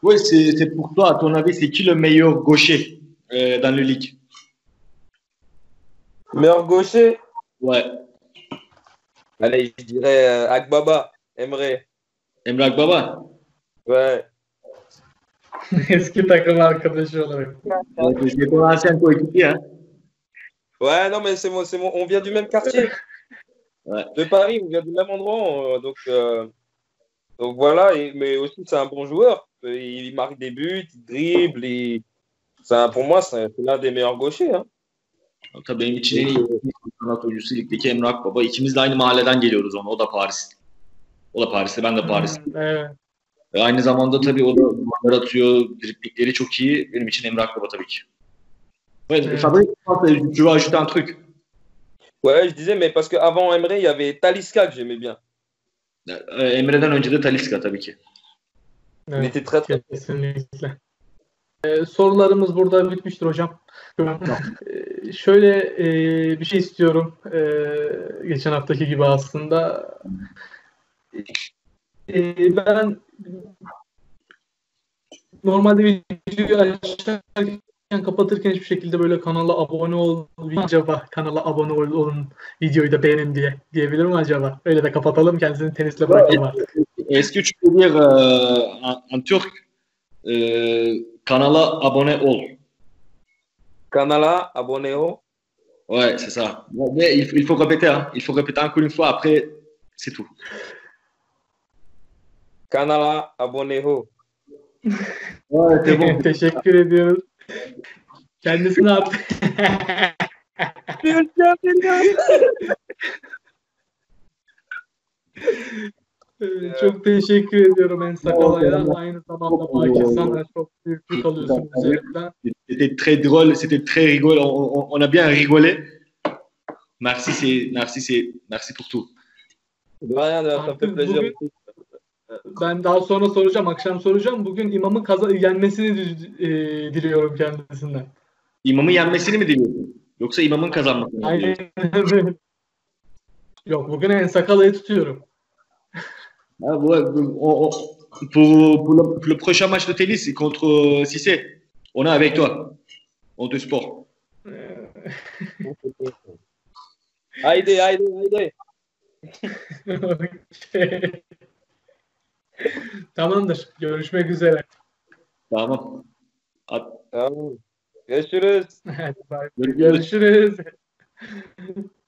Oui, 0.03 0.19
c'est 0.19 0.77
pour 0.77 0.95
toi, 0.95 1.11
à 1.11 1.15
ton 1.15 1.35
avis, 1.35 1.55
c'est 1.55 1.71
qui 1.71 1.83
le 1.83 1.95
meilleur 1.95 2.35
gaucher 2.43 3.01
euh, 3.33 3.61
dans 3.61 3.75
le 3.75 3.83
ligue 3.83 4.15
Meilleur 6.35 6.67
gaucher? 6.67 7.19
Ouais. 7.61 7.85
Allez, 9.41 9.73
je 9.79 9.85
dirais 9.85 10.29
euh, 10.29 10.51
Agbaba. 10.51 11.13
Emre. 11.37 11.85
Emre 12.45 12.65
Akbaba? 12.65 13.25
Ouais. 13.87 14.27
Eski 15.89 16.27
takım 16.27 16.61
arkadaşı 16.61 17.25
olarak. 17.25 17.57
C'est 18.29 18.51
ton 18.51 18.63
ancien 18.63 19.01
coéquipier, 19.01 19.45
hein? 19.45 19.61
Ouais, 20.81 21.09
non, 21.11 21.21
mais 21.23 21.37
c'est 21.37 21.51
moi, 21.51 21.65
c'est 21.65 21.79
moi. 21.79 21.91
On 21.95 22.07
vient 22.07 22.21
du 22.21 22.31
même 22.31 22.49
quartier. 22.49 22.89
Ouais. 23.87 24.05
De 24.17 24.25
Paris, 24.25 24.61
on 24.63 24.69
vient 24.69 24.83
du 24.83 24.91
même 24.91 25.11
endroit. 25.11 25.79
Donc, 25.81 25.97
euh, 26.09 26.49
donc 27.39 27.57
voilà. 27.57 27.95
Et, 27.95 28.13
mais 28.15 28.37
aussi, 28.37 28.63
c'est 28.67 28.77
un 28.77 28.87
bon 28.87 29.07
joueur. 29.07 29.49
Il 29.63 30.15
marque 30.15 30.39
des 30.39 30.51
buts, 30.51 30.89
il 30.95 31.05
dribble. 31.05 31.65
Il... 31.65 32.03
Un, 32.71 32.89
pour 32.89 33.05
moi, 33.05 33.21
c'est 33.23 33.49
l'un 33.59 33.79
des 33.79 33.91
meilleurs 33.91 34.17
gauchers. 34.17 34.55
Hein. 34.55 34.65
Tabii 35.67 35.85
benim 35.85 35.97
için 35.97 36.29
en 36.29 36.35
iyi 36.35 36.73
kanat 37.01 37.25
oyuncusu 37.25 37.57
ligdeki 37.57 37.89
Emre 37.89 38.09
Akbaba. 38.09 38.43
İkimiz 38.43 38.77
de 38.77 38.81
aynı 38.81 38.97
mahalleden 38.97 39.41
geliyoruz 39.41 39.75
ona. 39.75 39.89
O 39.89 39.99
da 39.99 40.11
Paris. 40.11 40.49
O 41.35 41.43
da 41.43 41.51
Paris'te, 41.51 41.83
ben 41.83 41.97
de 41.97 42.07
Paris. 42.07 42.39
Evet. 42.55 42.91
Ve 43.55 43.63
aynı 43.63 43.83
zamanda 43.83 44.21
tabii 44.21 44.45
o 44.45 44.57
da 44.57 44.63
duvarlar 44.63 45.23
atıyor, 45.23 45.69
driplikleri 45.83 46.33
çok 46.33 46.61
iyi. 46.61 46.93
Benim 46.93 47.09
için 47.09 47.29
Emre 47.29 47.43
Akbaba 47.43 47.69
tabii 47.69 47.87
ki. 47.87 47.99
Ouais. 49.11 49.37
Fabrice, 49.37 49.73
tu 50.37 50.45
veux 50.45 50.51
ajouter 50.51 50.79
un 50.79 50.87
truc 50.87 51.25
Ouais, 52.25 52.49
je 52.49 52.55
disais, 52.55 52.75
mais 52.75 52.91
parce 52.91 53.09
qu'avant 53.09 53.53
Emre, 53.53 53.77
il 53.77 53.83
y 53.83 53.87
avait 53.87 54.19
Talisca 54.19 54.67
que 54.67 54.75
j'aimais 54.75 54.97
bien. 54.97 55.19
Ee, 56.09 56.47
Emre'den 56.47 56.93
önce 56.93 57.11
de 57.11 57.21
Talisca 57.21 57.61
tabii 57.61 57.81
ki. 57.81 57.97
Evet. 59.09 59.25
Kesinlikle. 59.91 60.77
Ee, 61.65 61.85
sorularımız 61.85 62.57
burada 62.57 62.91
bitmiştir 62.91 63.27
hocam. 63.27 63.61
Ee, 64.67 65.13
şöyle 65.13 65.59
e, 65.79 65.87
bir 66.41 66.45
şey 66.45 66.59
istiyorum. 66.59 67.19
Ee, 67.33 68.29
geçen 68.29 68.53
haftaki 68.53 68.87
gibi 68.87 69.05
aslında. 69.05 69.91
Ee, 72.09 72.57
ben 72.57 73.01
normalde 75.45 76.03
videoyu 76.29 76.79
açarken 76.83 77.63
kapatırken 77.91 78.51
hiçbir 78.51 78.65
şekilde 78.67 78.99
böyle 78.99 79.21
kanala 79.21 79.59
abone 79.59 79.95
ol 79.95 80.27
acaba 80.57 81.07
kanala 81.11 81.45
abone 81.47 81.73
ol- 81.73 81.93
olun 81.93 82.27
videoyu 82.63 82.93
da 82.93 83.03
beğenin 83.03 83.35
diye 83.35 83.55
diyebilir 83.75 84.05
mi 84.05 84.17
acaba? 84.17 84.61
Öyle 84.65 84.85
de 84.85 84.93
kapatalım 84.93 85.39
kendisini 85.39 85.75
tenisle 85.75 86.09
bırakalım 86.09 86.43
artık. 86.43 86.75
Est-ce 87.09 87.33
que 87.33 87.43
tu 87.43 87.53
peux 87.61 87.79
dire 87.79 87.99
en, 88.83 89.03
en 89.11 89.21
turc 89.21 89.49
euh, 90.27 90.95
kanala 91.25 91.81
abone 91.87 92.17
ol. 94.97 95.17
Ouais, 95.89 96.19
c'est 96.19 96.31
ça. 96.31 96.67
Bon, 96.71 96.93
mais 96.95 97.15
il, 97.19 97.27
faut- 97.27 97.37
il 97.37 97.47
faut 97.47 97.57
répéter, 97.59 97.89
hein. 97.89 98.11
il 98.15 98.23
faut 98.23 98.33
répéter 98.37 98.61
encore 98.61 98.83
une 98.83 98.91
fois, 98.91 99.09
après, 99.09 99.49
c'est 99.97 100.11
tout. 100.11 100.27
Kanala 102.71 103.35
abone-ho. 103.39 104.07
Ouais, 105.51 105.77
c'est 105.85 105.97
bon. 105.99 106.19
Teşekkür 106.23 106.75
ediyoruz. 106.75 107.23
Kendisine 108.45 108.91
at. 108.93 109.09
Ee, 116.41 116.47
Çok 116.81 117.05
teşekkür 117.05 117.73
ediyorum 117.73 118.03
en 118.03 118.15
sakalaya. 118.15 118.85
Aynı 118.95 119.21
zamanda 119.29 119.73
Bakir 119.75 120.05
sana 120.05 120.45
çok 120.55 120.71
büyük 120.87 121.03
yük 121.11 121.27
alıyorsun 121.27 121.71
üzerimden. 121.79 122.33
C'était 122.69 122.97
très 122.97 123.23
drôle, 123.25 123.55
c'était 123.55 123.85
très 123.85 124.07
rigolo. 124.07 124.41
On, 124.43 124.65
on- 124.79 124.89
on 124.91 125.01
a 125.01 125.13
bien 125.13 125.29
rigolé. 125.29 125.85
Merci, 127.01 127.33
c'est, 127.33 127.71
merci, 127.73 128.01
c'est, 128.01 128.33
merci 128.51 128.75
pour 128.75 128.89
tout. 128.89 129.07
De 130.03 130.15
rien, 130.15 130.43
de 130.45 130.51
ça 130.51 130.75
fait 130.81 130.95
plaisir. 130.95 131.17
Bugün- 131.17 131.51
Ben 132.61 132.85
daha 132.85 133.01
sonra 133.01 133.27
soracağım, 133.29 133.69
akşam 133.69 134.01
soracağım. 134.01 134.45
Bugün 134.45 134.73
imamın 134.73 135.03
kaza 135.05 135.31
yenmesini 135.31 136.01
e, 136.39 136.49
diliyorum 136.95 137.37
kendisinden. 137.37 138.07
İmamın 138.65 138.91
yenmesini 138.91 139.39
mi 139.39 139.49
diliyorsun? 139.49 140.03
Yoksa 140.21 140.43
imamın 140.43 140.71
kazanmasını 140.71 141.21
mı 141.21 141.41
diliyorsun? 141.41 142.39
Yok 143.67 143.89
bugün 143.91 144.11
en 144.11 144.27
sakalayı 144.27 144.73
tutuyorum. 144.73 145.25
Ah, 146.63 146.77
ouais, 146.85 147.03
on- 147.03 147.35
on- 147.37 147.71
pour, 148.11 148.27
pour, 148.33 148.99
le, 148.99 149.21
pour 149.21 149.29
le 149.31 149.37
prochain 149.37 149.71
match 149.71 149.89
de 149.89 149.93
tennis 149.97 150.35
contre 150.35 150.67
euh, 150.67 151.05
Cissé, 151.05 151.63
on 151.95 152.07
est 152.07 152.11
avec 152.11 152.37
toi. 152.37 152.79
On 153.37 153.49
te 153.49 153.59
sport. 153.59 154.07
Haydi, 157.43 157.77
haydi, 157.81 158.05
haydi. 158.15 158.53
Tamamdır. 163.15 163.69
Görüşmek 163.81 164.31
üzere. 164.31 164.63
Tamam. 165.51 166.05
At- 166.69 167.11
Tamam. 167.13 167.59
Görüşürüz. 168.07 168.83
Görüşürüz. 169.57 170.57